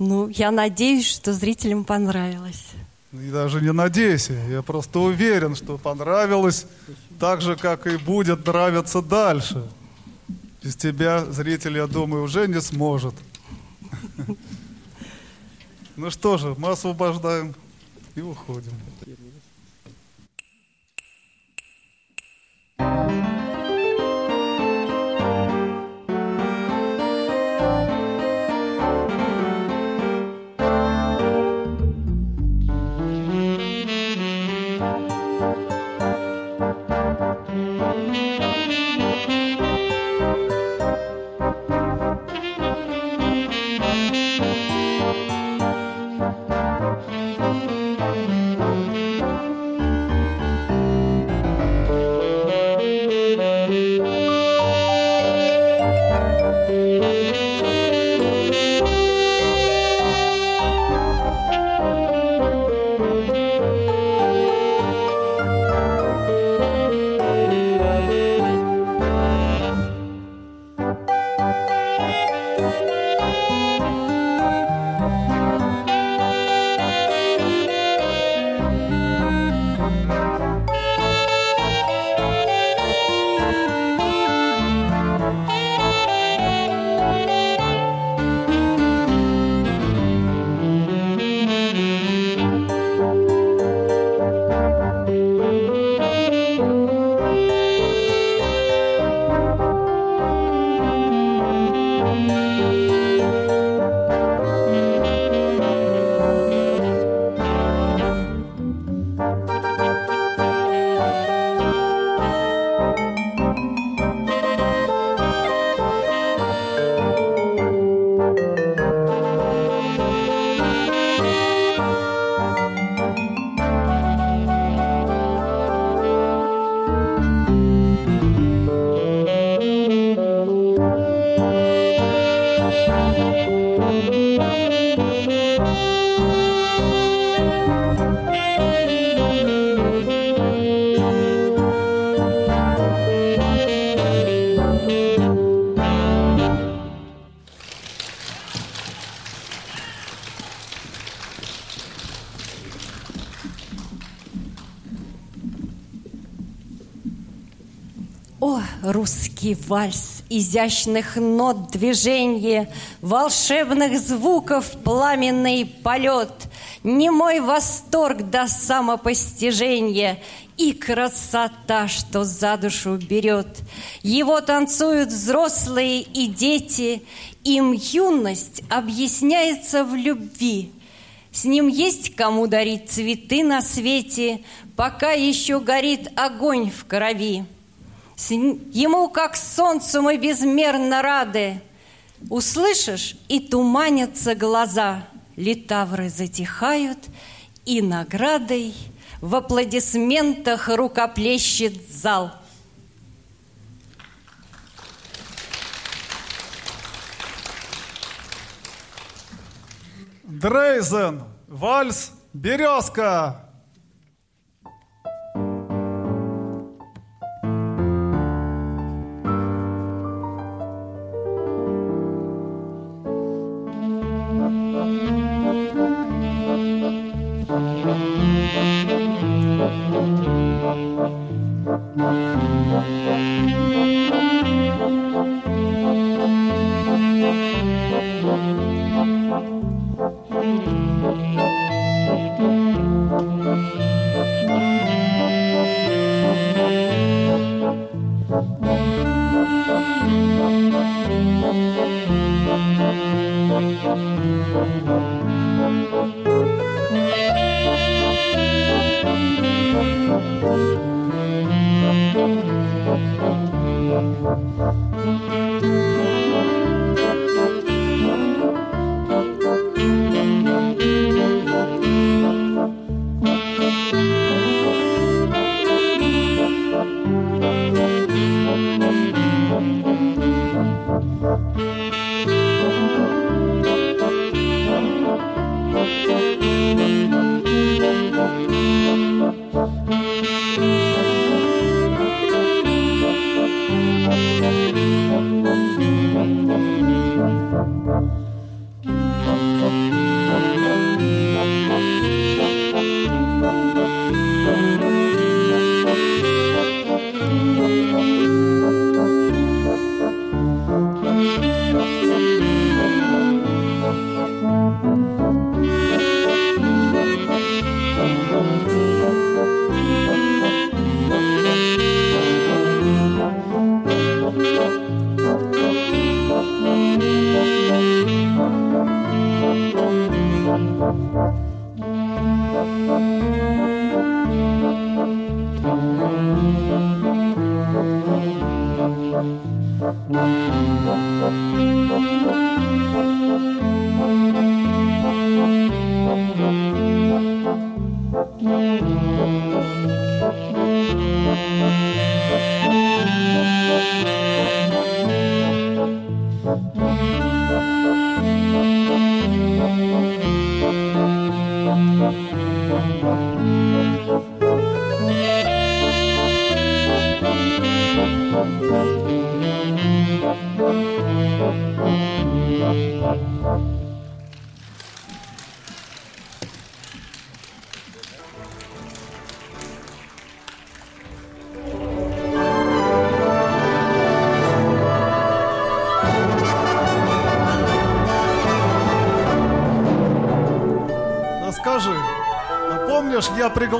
Ну, 0.00 0.28
я 0.28 0.50
надеюсь, 0.50 1.06
что 1.06 1.32
зрителям 1.32 1.84
понравилось. 1.84 2.64
И 3.12 3.30
даже 3.30 3.60
не 3.60 3.72
надейся, 3.72 4.32
я 4.50 4.62
просто 4.62 4.98
уверен, 4.98 5.54
что 5.54 5.78
понравилось 5.78 6.66
так 7.20 7.42
же, 7.42 7.54
как 7.54 7.86
и 7.86 7.96
будет 7.96 8.44
нравиться 8.44 9.00
дальше. 9.00 9.62
Без 10.64 10.76
тебя 10.76 11.26
зритель, 11.26 11.76
я 11.76 11.86
думаю, 11.86 12.22
уже 12.22 12.48
не 12.48 12.60
сможет. 12.62 13.14
Ну 15.96 16.10
что 16.10 16.38
же, 16.38 16.54
мы 16.58 16.70
освобождаем 16.70 17.54
и 18.16 18.20
уходим. 18.20 18.72
Thank 22.76 23.33
русский 159.04 159.54
вальс, 159.68 160.22
изящных 160.30 161.16
нот 161.16 161.70
движенье, 161.70 162.72
Волшебных 163.02 164.00
звуков 164.00 164.70
пламенный 164.82 165.66
полет, 165.66 166.32
Не 166.82 167.10
мой 167.10 167.40
восторг 167.40 168.30
до 168.30 168.48
самопостижения 168.48 170.22
И 170.56 170.72
красота, 170.72 171.86
что 171.86 172.24
за 172.24 172.56
душу 172.56 172.96
берет. 172.96 173.58
Его 174.02 174.40
танцуют 174.40 175.10
взрослые 175.10 176.00
и 176.00 176.26
дети, 176.26 177.02
Им 177.42 177.72
юность 177.72 178.62
объясняется 178.70 179.84
в 179.84 179.94
любви. 179.94 180.72
С 181.30 181.44
ним 181.44 181.68
есть 181.68 182.16
кому 182.16 182.46
дарить 182.46 182.88
цветы 182.88 183.44
на 183.44 183.60
свете, 183.60 184.40
Пока 184.76 185.12
еще 185.12 185.60
горит 185.60 186.08
огонь 186.16 186.70
в 186.70 186.86
крови. 186.86 187.44
Ему, 188.16 189.08
как 189.08 189.36
солнцу, 189.36 190.02
мы 190.02 190.16
безмерно 190.16 191.02
рады. 191.02 191.60
Услышишь, 192.30 193.16
и 193.28 193.40
туманятся 193.40 194.34
глаза, 194.34 195.06
Литавры 195.36 196.08
затихают, 196.08 196.98
и 197.64 197.82
наградой 197.82 198.74
В 199.20 199.34
аплодисментах 199.36 200.68
рукоплещет 200.68 201.90
зал. 201.90 202.32
Дрейзен, 210.22 211.24
вальс, 211.48 212.12
березка. 212.32 213.43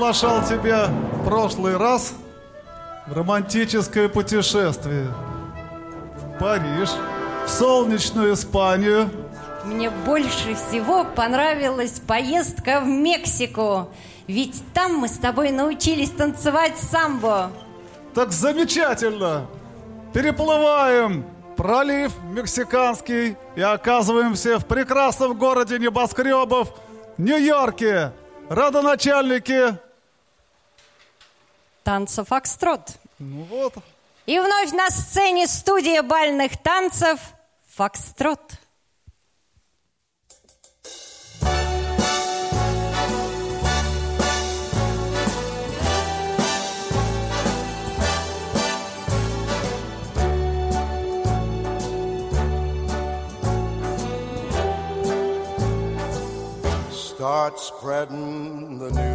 Приглашал 0.05 0.45
тебя 0.47 0.85
в 0.85 1.25
прошлый 1.25 1.77
раз 1.77 2.13
в 3.07 3.13
романтическое 3.17 4.07
путешествие 4.07 5.07
в 6.15 6.39
Париж, 6.39 6.89
в 7.43 7.49
солнечную 7.49 8.35
Испанию, 8.35 9.09
Мне 9.63 9.89
больше 9.89 10.53
всего 10.53 11.05
понравилась 11.05 11.99
поездка 12.07 12.81
в 12.81 12.85
Мексику. 12.85 13.89
Ведь 14.27 14.61
там 14.75 14.97
мы 14.97 15.07
с 15.07 15.17
тобой 15.17 15.49
научились 15.49 16.11
танцевать 16.11 16.77
самбо. 16.77 17.49
Так 18.13 18.31
замечательно! 18.31 19.47
Переплываем 20.13 21.25
пролив 21.57 22.11
мексиканский 22.31 23.37
и 23.55 23.61
оказываемся 23.61 24.59
в 24.59 24.67
прекрасном 24.67 25.35
городе 25.35 25.79
небоскребов 25.79 26.67
Нью-Йорке. 27.17 28.11
Родоначальники 28.49 29.84
танца 31.85 32.25
«Фокстрот». 32.25 32.97
Ну 33.19 33.43
вот. 33.43 33.75
И 34.25 34.39
вновь 34.39 34.71
на 34.71 34.89
сцене 34.89 35.47
студия 35.47 36.01
бальных 36.01 36.57
танцев 36.57 37.19
«Фокстрот». 37.75 38.41
Start 57.17 57.57
spreading 57.59 58.77
the 58.77 58.91
news. 58.91 59.14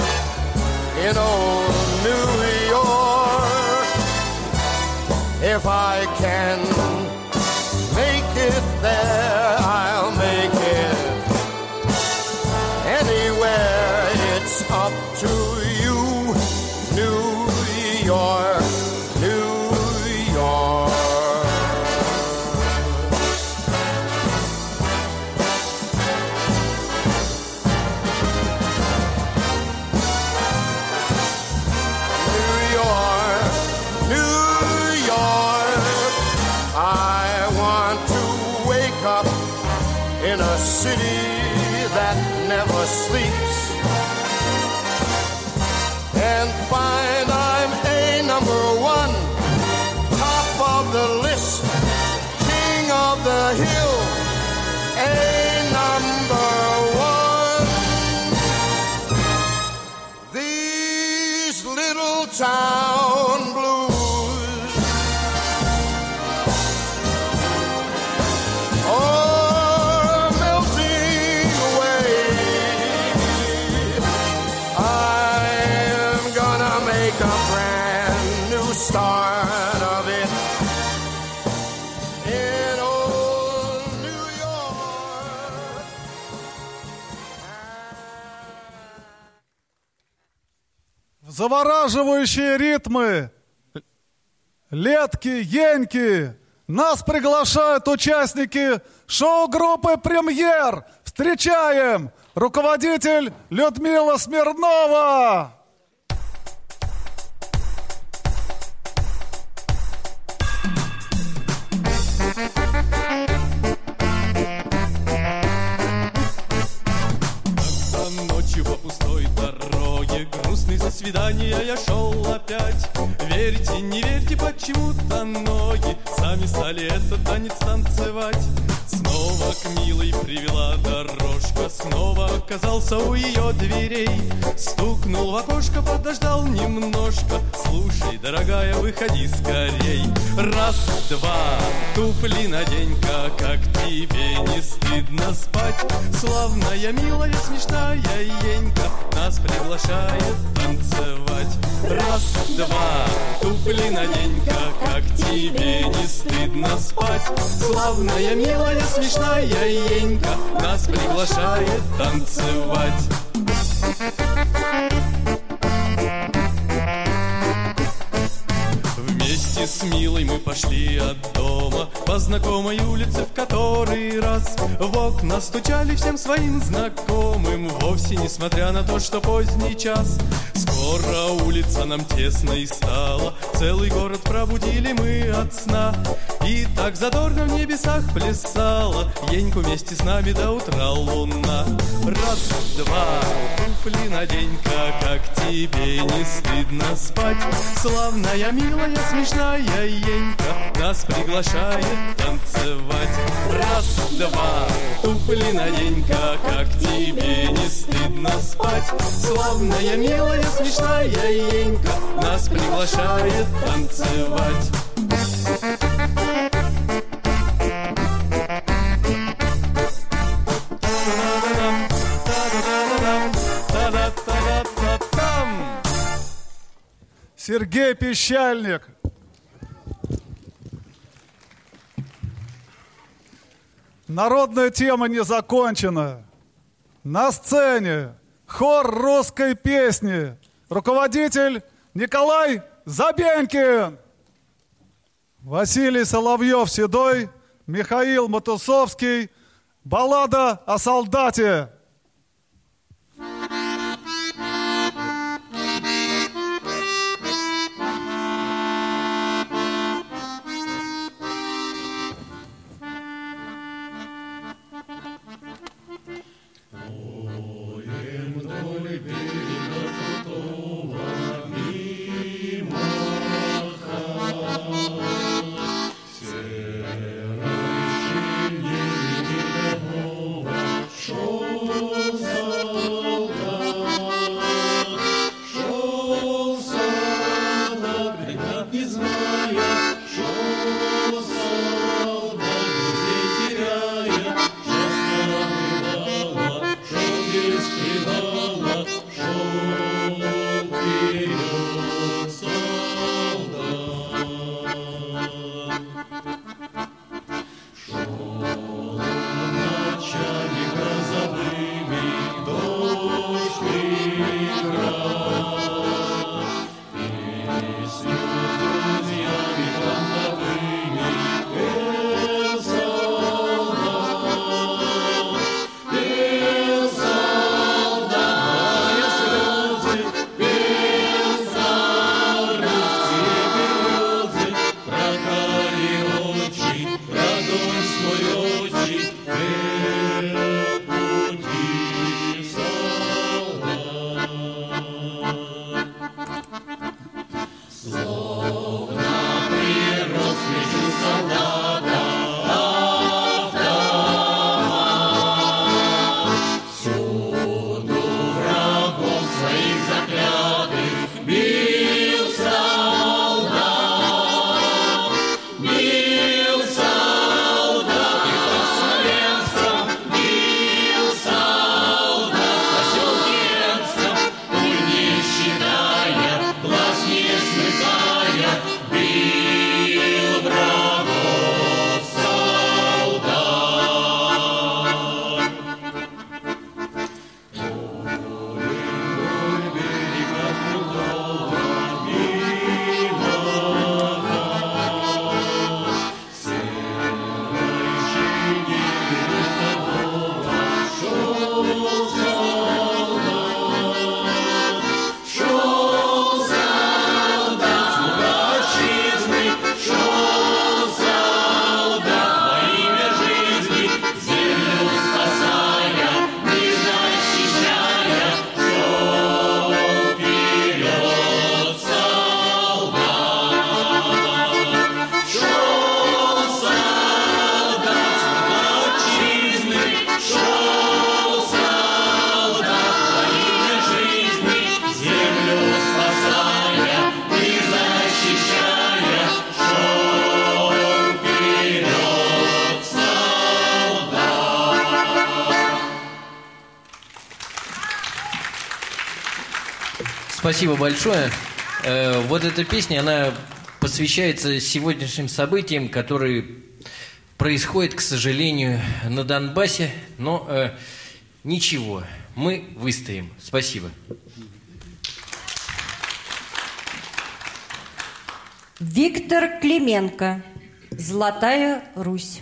in 1.07 1.17
old 1.17 1.73
New 2.03 2.27
York. 2.69 3.87
If 5.41 5.65
I 5.65 6.05
can 6.19 6.70
hear 53.57 53.80
Завораживающие 91.41 92.55
ритмы. 92.55 93.31
Летки, 94.69 95.41
еньки. 95.43 96.35
Нас 96.67 97.01
приглашают 97.01 97.87
участники 97.87 98.79
шоу-группы 99.07 99.97
«Премьер». 99.97 100.85
Встречаем! 101.03 102.11
Руководитель 102.35 103.33
Людмила 103.49 104.17
Смирнова! 104.17 105.60
Свидания 120.91 121.57
я 121.65 121.77
шел 121.77 122.13
опять. 122.27 122.89
Верьте, 123.29 123.79
не 123.79 124.01
верьте, 124.01 124.35
почему-то 124.35 125.23
ноги 125.23 125.97
Сами 126.17 126.45
стали 126.45 126.85
этот 126.85 127.23
танец 127.23 127.53
танцевать 127.59 128.37
Снова 129.21 129.53
к 129.53 129.79
милой 129.85 130.11
привела 130.23 130.75
дорожка 130.77 131.69
Снова 131.69 132.25
оказался 132.25 132.97
у 132.97 133.13
ее 133.13 133.53
дверей. 133.53 134.09
Стукнул 134.57 135.31
в 135.31 135.35
окошко, 135.35 135.83
подождал 135.83 136.47
немножко. 136.47 137.39
Слушай, 137.63 138.17
дорогая, 138.17 138.73
выходи 138.73 139.27
скорей. 139.27 140.05
Раз, 140.35 141.05
два, 141.09 141.59
туфли 141.93 142.47
надень-ка 142.47 143.31
Как 143.37 143.59
тебе 143.85 144.39
не 144.39 144.59
стыдно 144.59 145.33
спать. 145.35 145.75
Славная, 146.19 146.91
милая, 146.91 147.33
смешная 147.45 147.97
Енька 147.97 148.89
Нас 149.15 149.39
приглашает 149.39 150.35
танцевать 150.55 151.70
Раз, 151.83 152.33
два, 152.49 153.05
туфли 153.41 153.89
надень-ка 153.89 154.55
Как 154.85 155.03
тебе 155.17 155.81
не 155.83 156.07
стыдно 156.07 156.77
спать. 156.77 157.21
Славная, 157.59 158.35
милая, 158.35 158.79
смешная 158.81 159.45
Енька 159.45 160.29
Нас 160.59 160.85
приглашает 160.85 161.81
танцевать. 161.97 163.09
Вместе 168.97 169.65
с 169.65 169.83
Милой 169.83 170.25
мы 170.25 170.37
пошли 170.37 170.97
от 170.97 171.17
дома 171.33 171.80
По 172.11 172.19
знакомой 172.19 172.77
улице 172.77 173.25
в 173.25 173.31
который 173.33 174.19
раз 174.19 174.57
В 174.81 174.97
окна 174.97 175.39
стучали 175.39 175.95
всем 175.95 176.17
своим 176.17 176.61
знакомым 176.61 177.69
Вовсе 177.79 178.17
несмотря 178.17 178.73
на 178.73 178.83
то, 178.83 178.99
что 178.99 179.21
поздний 179.21 179.77
час. 179.77 180.19
Скоро 180.53 181.45
улица 181.45 181.85
нам 181.85 182.03
тесно 182.03 182.51
и 182.51 182.65
стала 182.65 183.33
Целый 183.53 183.89
город 183.89 184.19
пробудили 184.23 184.91
мы 184.91 185.29
от 185.29 185.53
сна. 185.53 185.95
И 186.45 186.67
так 186.75 186.97
задорно 186.97 187.45
в 187.45 187.53
небесах 187.53 188.03
плясала 188.13 189.09
Еньку 189.31 189.59
вместе 189.59 189.95
с 189.95 190.03
нами 190.03 190.33
до 190.33 190.51
утра 190.51 190.89
луна. 190.91 191.65
Раз, 192.05 192.75
два, 192.75 193.21
туфли 193.83 194.07
надень-ка 194.09 194.93
Как 195.01 195.21
тебе 195.35 195.99
не 196.01 196.25
стыдно 196.25 196.95
спать. 196.95 197.37
Славная, 197.81 198.51
милая, 198.51 198.95
смешная 199.09 199.59
Енька 199.59 200.79
Нас 200.79 201.05
приглашает 201.05 201.85
танцевать. 202.17 203.09
Раз, 203.51 204.09
два, 204.11 204.67
туфли 205.01 205.51
надень-ка 205.51 206.37
Как 206.47 206.67
тебе 206.79 207.47
не 207.47 207.69
стыдно 207.69 208.31
спать. 208.41 208.85
Славная, 209.19 209.97
милая, 209.97 210.43
смешная 210.43 211.05
Енька 211.05 211.91
Нас 212.21 212.49
приглашает 212.49 213.47
танцевать 213.65 214.71
Сергей 227.43 227.95
Пещальник. 227.95 228.87
Народная 234.07 234.69
тема 234.69 235.07
не 235.07 235.23
закончена. 235.23 236.23
На 237.03 237.31
сцене 237.31 238.13
хор 238.45 238.85
русской 238.91 239.55
песни. 239.55 240.37
Руководитель 240.69 241.63
Николай 241.95 242.61
Забенькин. 242.85 243.97
Василий 245.39 246.05
Соловьев-Седой, 246.05 247.27
Михаил 247.65 248.27
Матусовский. 248.27 249.31
Баллада 249.83 250.61
о 250.67 250.77
солдате. 250.77 251.71
Спасибо 450.51 450.75
большое. 450.75 451.31
Э, 451.85 452.19
вот 452.27 452.43
эта 452.43 452.65
песня, 452.65 452.99
она 452.99 453.33
посвящается 453.79 454.59
сегодняшним 454.59 455.29
событиям, 455.29 455.87
которые 455.87 456.43
происходят, 457.37 457.93
к 457.93 458.01
сожалению, 458.01 458.81
на 459.07 459.23
Донбассе. 459.23 459.93
Но 460.17 460.45
э, 460.49 460.71
ничего, 461.45 462.03
мы 462.35 462.67
выстоим. 462.75 463.29
Спасибо. 463.41 463.91
Виктор 468.81 469.61
Клименко. 469.61 470.43
Золотая 470.89 471.85
Русь. 471.95 472.41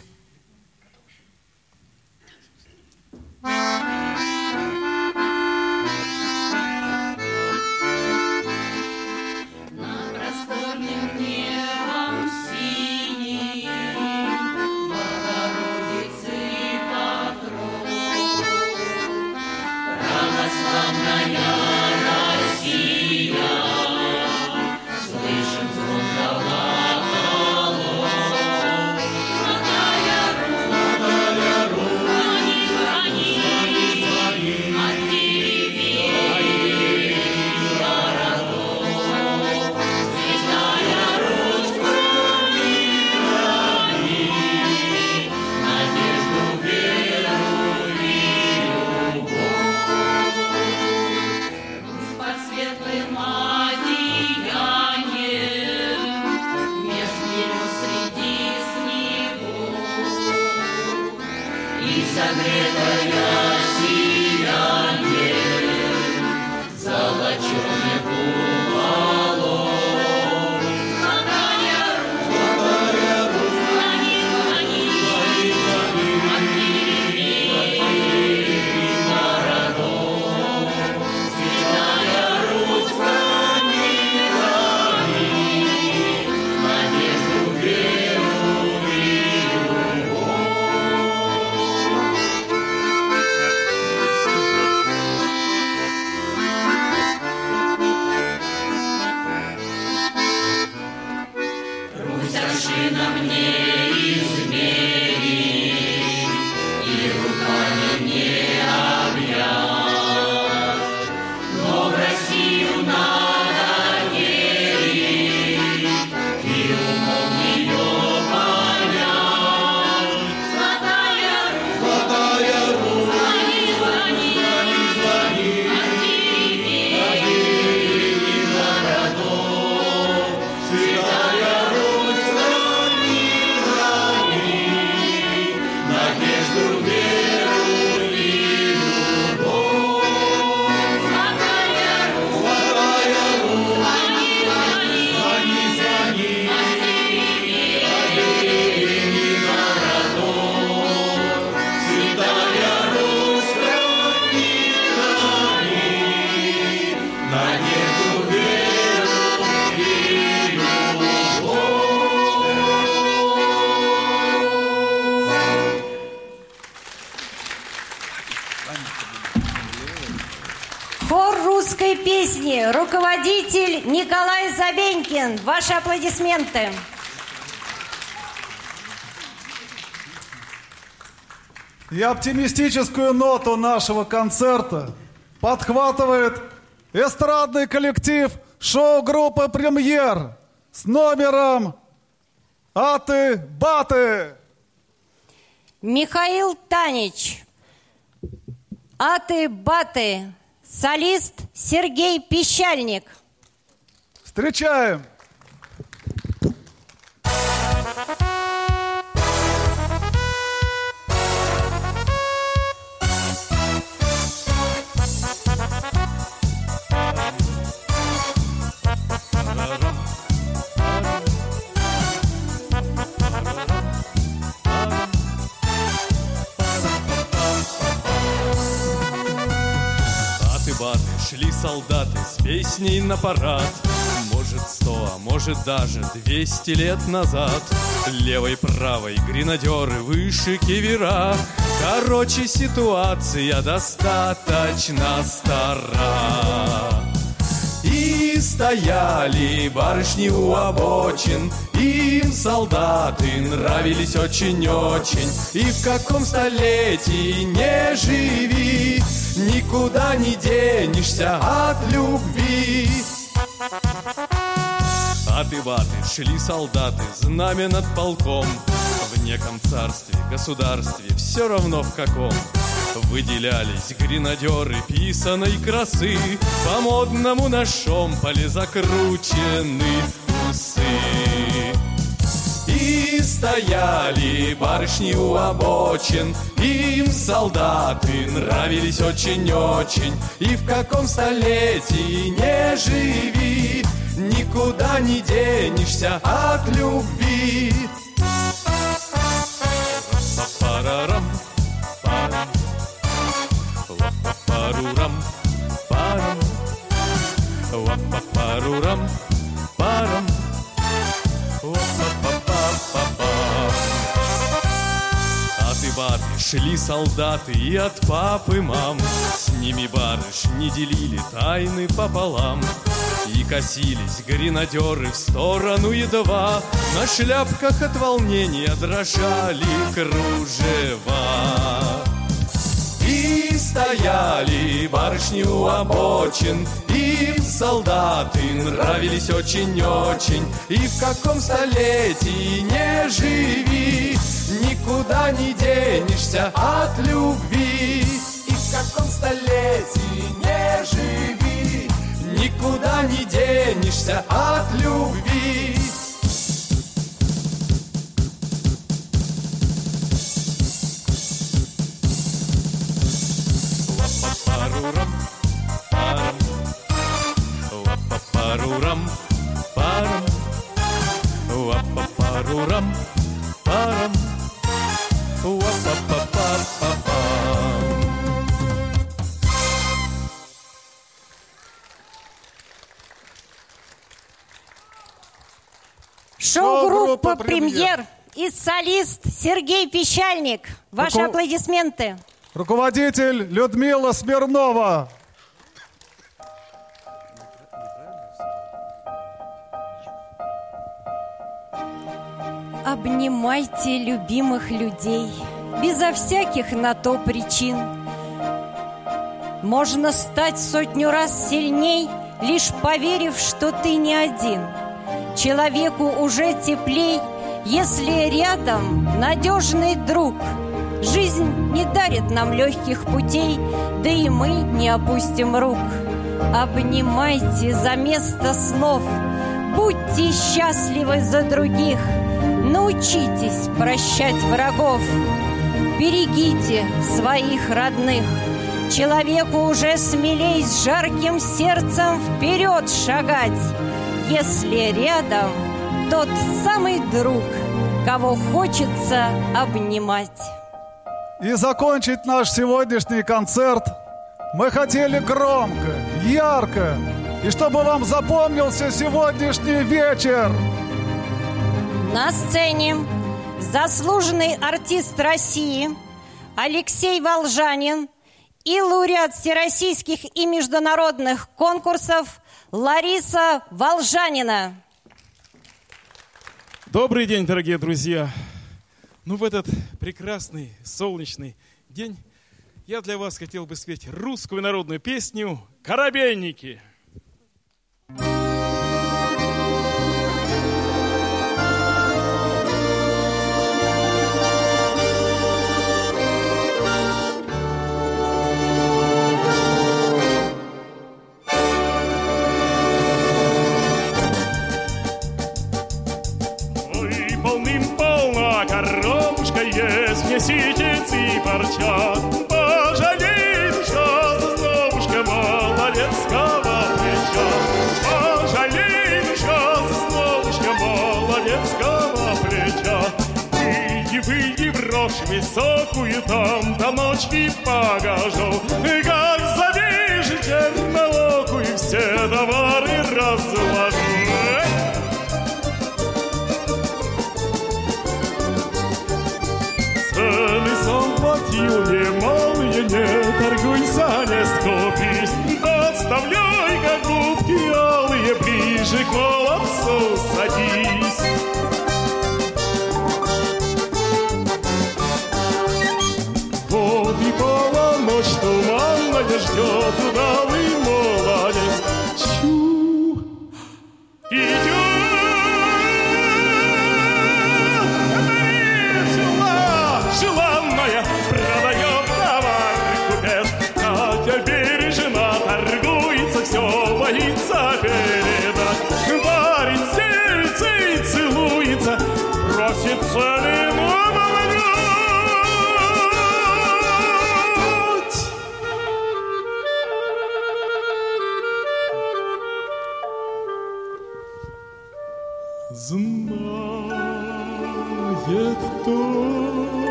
Забенькин. 175.10 175.38
Ваши 175.44 175.74
аплодисменты. 175.74 176.72
И 181.92 182.02
оптимистическую 182.02 183.14
ноту 183.14 183.56
нашего 183.58 184.04
концерта 184.04 184.94
подхватывает 185.42 186.40
эстрадный 186.94 187.68
коллектив 187.68 188.32
шоу-группы 188.60 189.50
«Премьер» 189.50 190.38
с 190.72 190.86
номером 190.86 191.76
«Аты-баты». 192.76 194.36
Михаил 195.82 196.56
Танич. 196.68 197.44
Аты-баты. 199.00 200.32
Солист 200.64 201.34
Сергей 201.54 202.20
Пищальник. 202.20 203.06
Встречаем! 204.40 205.04
Солдаты 231.62 232.18
с 232.20 232.42
песней 232.42 233.02
на 233.02 233.18
парад 233.18 233.66
может 235.24 235.58
даже 235.66 236.02
двести 236.14 236.72
лет 236.72 237.00
назад. 237.08 237.62
Левой, 238.08 238.58
правой 238.58 239.18
гренадеры, 239.28 240.02
выше 240.02 240.58
кивера. 240.58 241.36
Короче, 241.82 242.48
ситуация 242.48 243.62
достаточно 243.62 245.24
стара. 245.24 247.04
И 247.84 248.38
стояли 248.40 249.70
барышни 249.70 250.30
у 250.30 250.54
обочин. 250.54 251.52
Им 251.74 252.32
солдаты 252.34 253.42
нравились 253.42 254.16
очень-очень. 254.16 255.30
И 255.54 255.64
в 255.64 255.84
каком 255.84 256.26
столетии 256.26 257.44
не 257.44 257.96
живи 257.96 259.02
Никуда 259.40 260.18
не 260.18 260.36
денешься 260.36 261.38
от 261.38 261.78
любви 261.94 262.90
Аты-баты, 265.40 265.86
шли 266.06 266.38
солдаты, 266.38 267.02
знамя 267.16 267.70
над 267.70 267.86
полком. 267.96 268.46
В 269.14 269.24
неком 269.24 269.58
царстве, 269.70 270.20
государстве, 270.30 271.16
все 271.16 271.48
равно 271.48 271.82
в 271.82 271.94
каком. 271.94 272.34
Выделялись 273.06 273.96
гренадеры 273.98 274.76
писаной 274.90 275.58
красы 275.64 276.18
По 276.66 276.82
модному 276.82 277.48
на 277.48 277.66
шомполе 277.66 278.50
закручены 278.50 280.04
усы. 280.50 280.82
И 282.68 283.22
стояли 283.22 284.58
барышни 284.60 285.14
у 285.14 285.36
обочин 285.36 286.36
Им 286.58 287.10
солдаты 287.14 288.30
нравились 288.30 289.00
очень-очень. 289.00 290.14
И 290.40 290.58
в 290.58 290.66
каком 290.66 291.08
столетии 291.08 292.28
не 292.28 292.76
живи 292.76 293.86
Никуда 294.20 295.00
не 295.00 295.22
денешься 295.22 296.18
от 296.18 296.68
любви. 296.76 297.74
Парарам, 300.60 301.24
парам, 302.04 302.50
парурам, 304.46 305.24
парам, 305.88 306.38
парурам, 308.34 309.10
парам, 309.78 310.28
Аты-баты, 315.62 316.24
шли 316.38 316.76
солдаты 316.76 317.54
и 317.54 317.78
от 317.78 318.02
папы 318.02 318.62
мам. 318.62 319.00
С 319.34 319.48
ними 319.62 319.88
барыш 319.88 320.44
не 320.58 320.70
делили 320.72 321.22
тайны 321.32 321.88
пополам 321.88 322.62
И 323.36 323.44
косились 323.44 324.24
гренадеры 324.28 325.12
в 325.12 325.16
сторону 325.16 325.92
едва. 325.92 326.62
На 326.96 327.08
шляпках 327.08 327.82
от 327.82 327.96
волнения 327.98 328.74
дрожали 328.76 329.66
кружева. 329.94 331.22
И 333.08 333.58
стояли 333.58 334.88
барышни 334.88 335.44
у 335.44 335.66
обочин. 335.66 336.68
Им 336.90 337.42
солдаты 337.42 338.42
нравились 338.54 339.30
очень-очень. 339.30 340.46
И 340.70 340.88
в 340.88 341.00
каком 341.00 341.40
столетии 341.40 342.62
не 342.62 343.10
живи 343.10 344.20
Никуда 344.50 345.32
не 345.32 345.54
денешься 345.54 346.52
от 346.56 346.98
любви. 347.08 348.02
И 348.48 348.52
в 348.52 348.72
каком 348.72 349.08
столетии 349.08 350.24
не 350.44 350.86
живи 350.86 351.49
никуда 352.40 353.04
не 353.04 353.26
денешься 353.26 354.24
от 354.30 354.74
любви. 354.82 355.76
Парурам, 364.46 365.14
парам, 365.92 366.36
лапа 367.72 368.22
парурам, 368.32 369.10
парам, 369.76 370.26
лапа 371.50 372.08
парурам, 372.18 372.96
парам, 373.64 374.14
лапа 375.44 376.28
парам, 376.32 376.66
парам. 376.80 377.19
Шоу-группа 386.54 387.36
«Премьер» 387.36 388.06
и 388.36 388.50
солист 388.50 389.22
Сергей 389.40 389.88
Пещальник. 389.90 390.68
Ваши 390.92 391.18
Руко- 391.18 391.26
аплодисменты. 391.30 392.18
Руководитель 392.54 393.44
Людмила 393.44 394.12
Смирнова. 394.12 395.10
Обнимайте 402.86 404.00
любимых 404.00 404.72
людей 404.72 405.30
безо 405.82 406.12
всяких 406.14 406.72
на 406.72 406.94
то 406.94 407.18
причин. 407.20 407.78
Можно 409.62 410.12
стать 410.12 410.60
сотню 410.60 411.12
раз 411.12 411.50
сильней, 411.50 412.10
лишь 412.42 412.70
поверив, 412.82 413.38
что 413.38 413.72
ты 413.72 413.96
не 413.96 414.16
один. 414.16 414.62
Человеку 415.42 416.04
уже 416.04 416.54
теплей, 416.66 417.22
если 417.64 418.30
рядом 418.30 419.08
надежный 419.22 419.96
друг. 419.96 420.36
Жизнь 421.02 421.50
не 421.72 421.86
дарит 421.86 422.30
нам 422.30 422.52
легких 422.52 423.06
путей, 423.06 423.58
да 424.04 424.10
и 424.10 424.28
мы 424.28 424.50
не 424.50 424.90
опустим 424.90 425.56
рук. 425.56 425.78
Обнимайте 426.54 427.74
за 427.74 427.96
место 427.96 428.54
слов, 428.54 429.02
будьте 429.78 430.34
счастливы 430.34 431.22
за 431.22 431.44
других, 431.44 432.00
научитесь 432.66 433.70
прощать 433.78 434.44
врагов, 434.44 435.00
берегите 435.98 436.86
своих 437.16 437.70
родных. 437.70 438.26
Человеку 438.92 439.70
уже 439.70 439.96
смелей 439.96 440.66
с 440.66 440.84
жарким 440.84 441.40
сердцем 441.40 442.20
вперед 442.20 442.90
шагать, 442.90 443.54
если 444.30 444.92
рядом 444.92 445.50
тот 446.12 446.30
самый 446.64 447.00
друг, 447.12 447.44
кого 448.06 448.36
хочется 448.52 449.30
обнимать. 449.56 450.30
И 451.42 451.54
закончить 451.54 452.26
наш 452.26 452.52
сегодняшний 452.52 453.24
концерт 453.24 453.88
мы 454.54 454.70
хотели 454.72 455.20
громко, 455.20 455.96
ярко, 456.26 456.98
и 457.44 457.50
чтобы 457.50 457.84
вам 457.84 458.04
запомнился 458.04 458.92
сегодняшний 458.92 459.84
вечер. 459.84 460.52
На 462.14 462.32
сцене 462.32 462.98
заслуженный 463.60 464.56
артист 464.56 465.20
России 465.20 465.90
Алексей 466.56 467.22
Волжанин 467.22 468.10
и 468.64 468.82
лауреат 468.82 469.34
всероссийских 469.34 470.26
и 470.36 470.46
международных 470.46 471.50
конкурсов 471.56 472.39
Лариса 472.72 473.64
Волжанина. 473.72 474.80
Добрый 476.86 477.26
день, 477.26 477.48
дорогие 477.48 477.80
друзья! 477.80 478.32
Ну, 479.26 479.38
в 479.38 479.44
этот 479.44 479.66
прекрасный 480.00 480.72
солнечный 480.84 481.56
день 481.90 482.16
я 482.86 483.02
для 483.02 483.18
вас 483.18 483.40
хотел 483.40 483.66
бы 483.66 483.76
спеть 483.76 484.08
русскую 484.08 484.62
народную 484.62 485.00
песню 485.00 485.68
«Коробейники». 485.82 486.80
Несите 510.40 510.96
и 511.12 511.40
парча. 511.44 512.16
Пожалей, 512.48 513.72
душа, 513.74 514.40
зазнобушка 514.40 515.20
молодецкого 515.30 516.78
плеча. 516.96 517.48
Пожалей, 518.08 519.22
душа, 519.28 519.60
зазнобушка 519.90 520.72
молодецкого 520.80 522.30
плеча. 522.42 523.00
Выйди, 523.52 524.20
выйди 524.26 524.68
рожь 524.90 525.22
высокую, 525.28 526.22
там 526.22 526.78
до 526.78 526.92
ночи 526.94 527.52
погожу. 527.66 528.62
Как 529.04 529.42
завяжешь 529.58 530.46
чернолокую, 530.46 531.78
все 531.78 532.00
товары 532.30 533.04
разложу. 533.12 533.99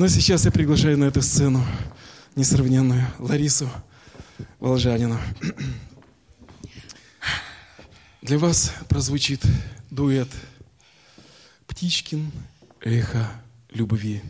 Ну, 0.00 0.06
Но 0.06 0.08
сейчас 0.08 0.46
я 0.46 0.50
приглашаю 0.50 0.96
на 0.96 1.04
эту 1.04 1.20
сцену 1.20 1.62
несравненную 2.34 3.06
Ларису 3.18 3.68
Волжанину. 4.58 5.20
Для 8.22 8.38
вас 8.38 8.72
прозвучит 8.88 9.42
дуэт 9.90 10.30
«Птичкин 11.66 12.32
эхо 12.80 13.30
любви». 13.68 14.22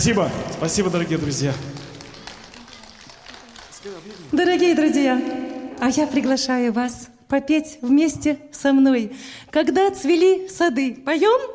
Спасибо. 0.00 0.30
Спасибо, 0.56 0.88
дорогие 0.88 1.18
друзья. 1.18 1.52
Дорогие 4.32 4.74
друзья, 4.74 5.20
а 5.78 5.90
я 5.90 6.06
приглашаю 6.06 6.72
вас 6.72 7.10
попеть 7.28 7.76
вместе 7.82 8.38
со 8.50 8.72
мной. 8.72 9.14
Когда 9.50 9.90
цвели 9.90 10.48
сады, 10.48 10.94
поем? 10.94 11.49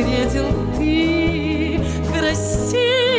встретил 0.00 0.46
ты 0.76 1.78
красивый. 2.08 3.09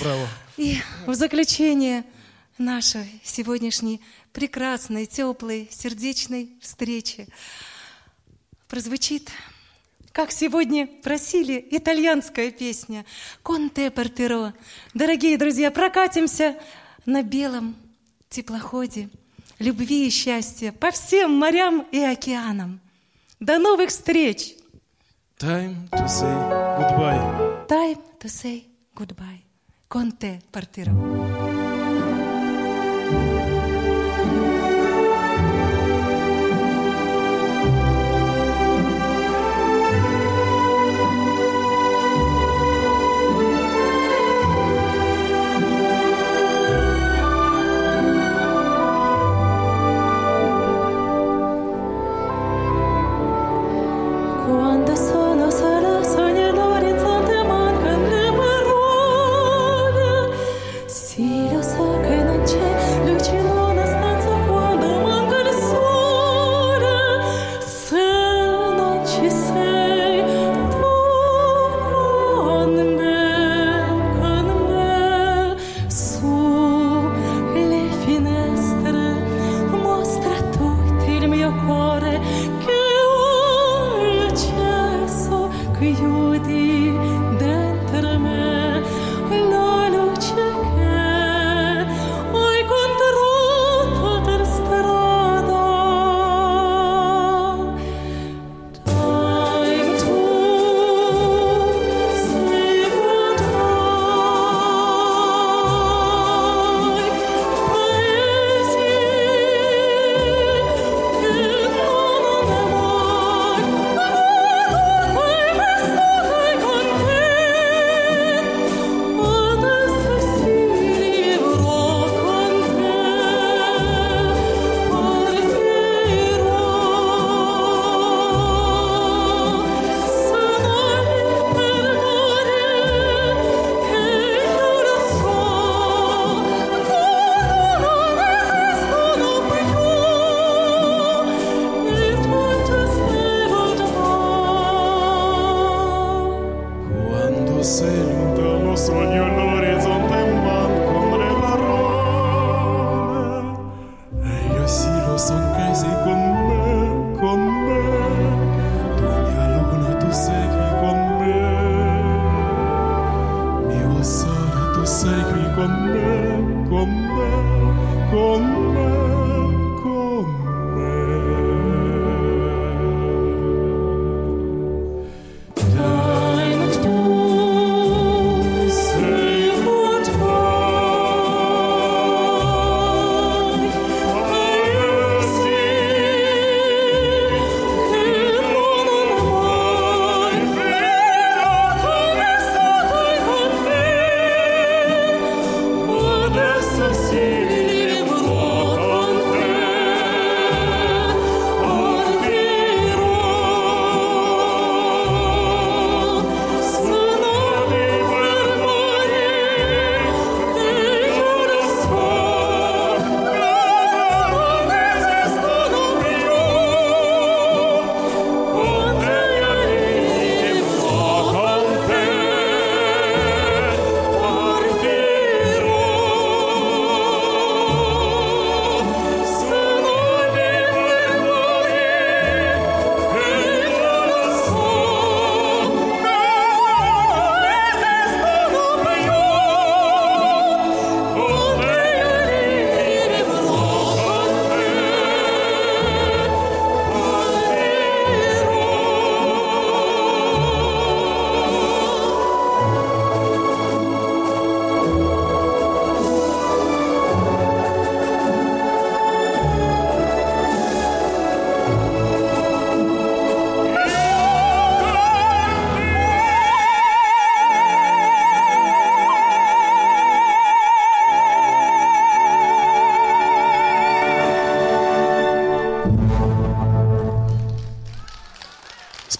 Браво. 0.00 0.28
И 0.56 0.78
в 1.06 1.14
заключение 1.14 2.04
нашей 2.58 3.20
сегодняшней 3.24 4.00
прекрасной, 4.32 5.06
теплой, 5.06 5.68
сердечной 5.70 6.50
встречи 6.60 7.26
прозвучит, 8.68 9.30
как 10.12 10.32
сегодня 10.32 10.86
просили, 10.86 11.66
итальянская 11.70 12.50
песня 12.50 13.04
«Конте 13.42 13.90
Портеро. 13.90 14.54
Дорогие 14.94 15.36
друзья, 15.36 15.70
прокатимся 15.70 16.56
на 17.04 17.22
белом 17.22 17.76
теплоходе 18.28 19.10
любви 19.58 20.06
и 20.06 20.10
счастья 20.10 20.72
по 20.72 20.90
всем 20.90 21.32
морям 21.32 21.86
и 21.92 22.00
океанам. 22.00 22.80
До 23.40 23.58
новых 23.58 23.90
встреч! 23.90 24.54
Time 25.38 25.88
to 25.90 26.06
say 26.06 26.32
goodbye. 26.78 27.66
Time 27.68 27.98
to 28.20 28.28
say 28.28 28.64
goodbye. 28.94 29.45
con 29.88 30.16
te 30.16 30.40
partirò. 30.50 31.65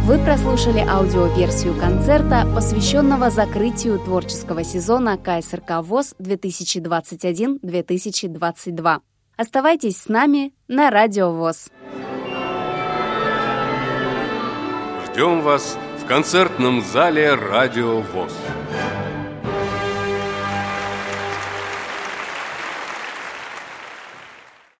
Вы 0.04 0.18
прослушали 0.18 0.80
аудиоверсию 0.80 1.74
концерта, 1.78 2.46
посвященного 2.54 3.30
закрытию 3.30 3.98
творческого 3.98 4.62
сезона 4.64 5.16
КСРК 5.16 5.80
ВОЗ 5.82 6.14
2021-2022. 6.18 9.00
Оставайтесь 9.36 10.02
с 10.02 10.08
нами 10.08 10.52
на 10.68 10.90
Радио 10.90 11.32
ВОЗ. 11.32 11.70
Ждем 15.06 15.40
вас 15.42 15.78
в 16.02 16.06
концертном 16.06 16.82
зале 16.82 17.34
«Радио 17.34 18.00
ВОЗ». 18.00 18.32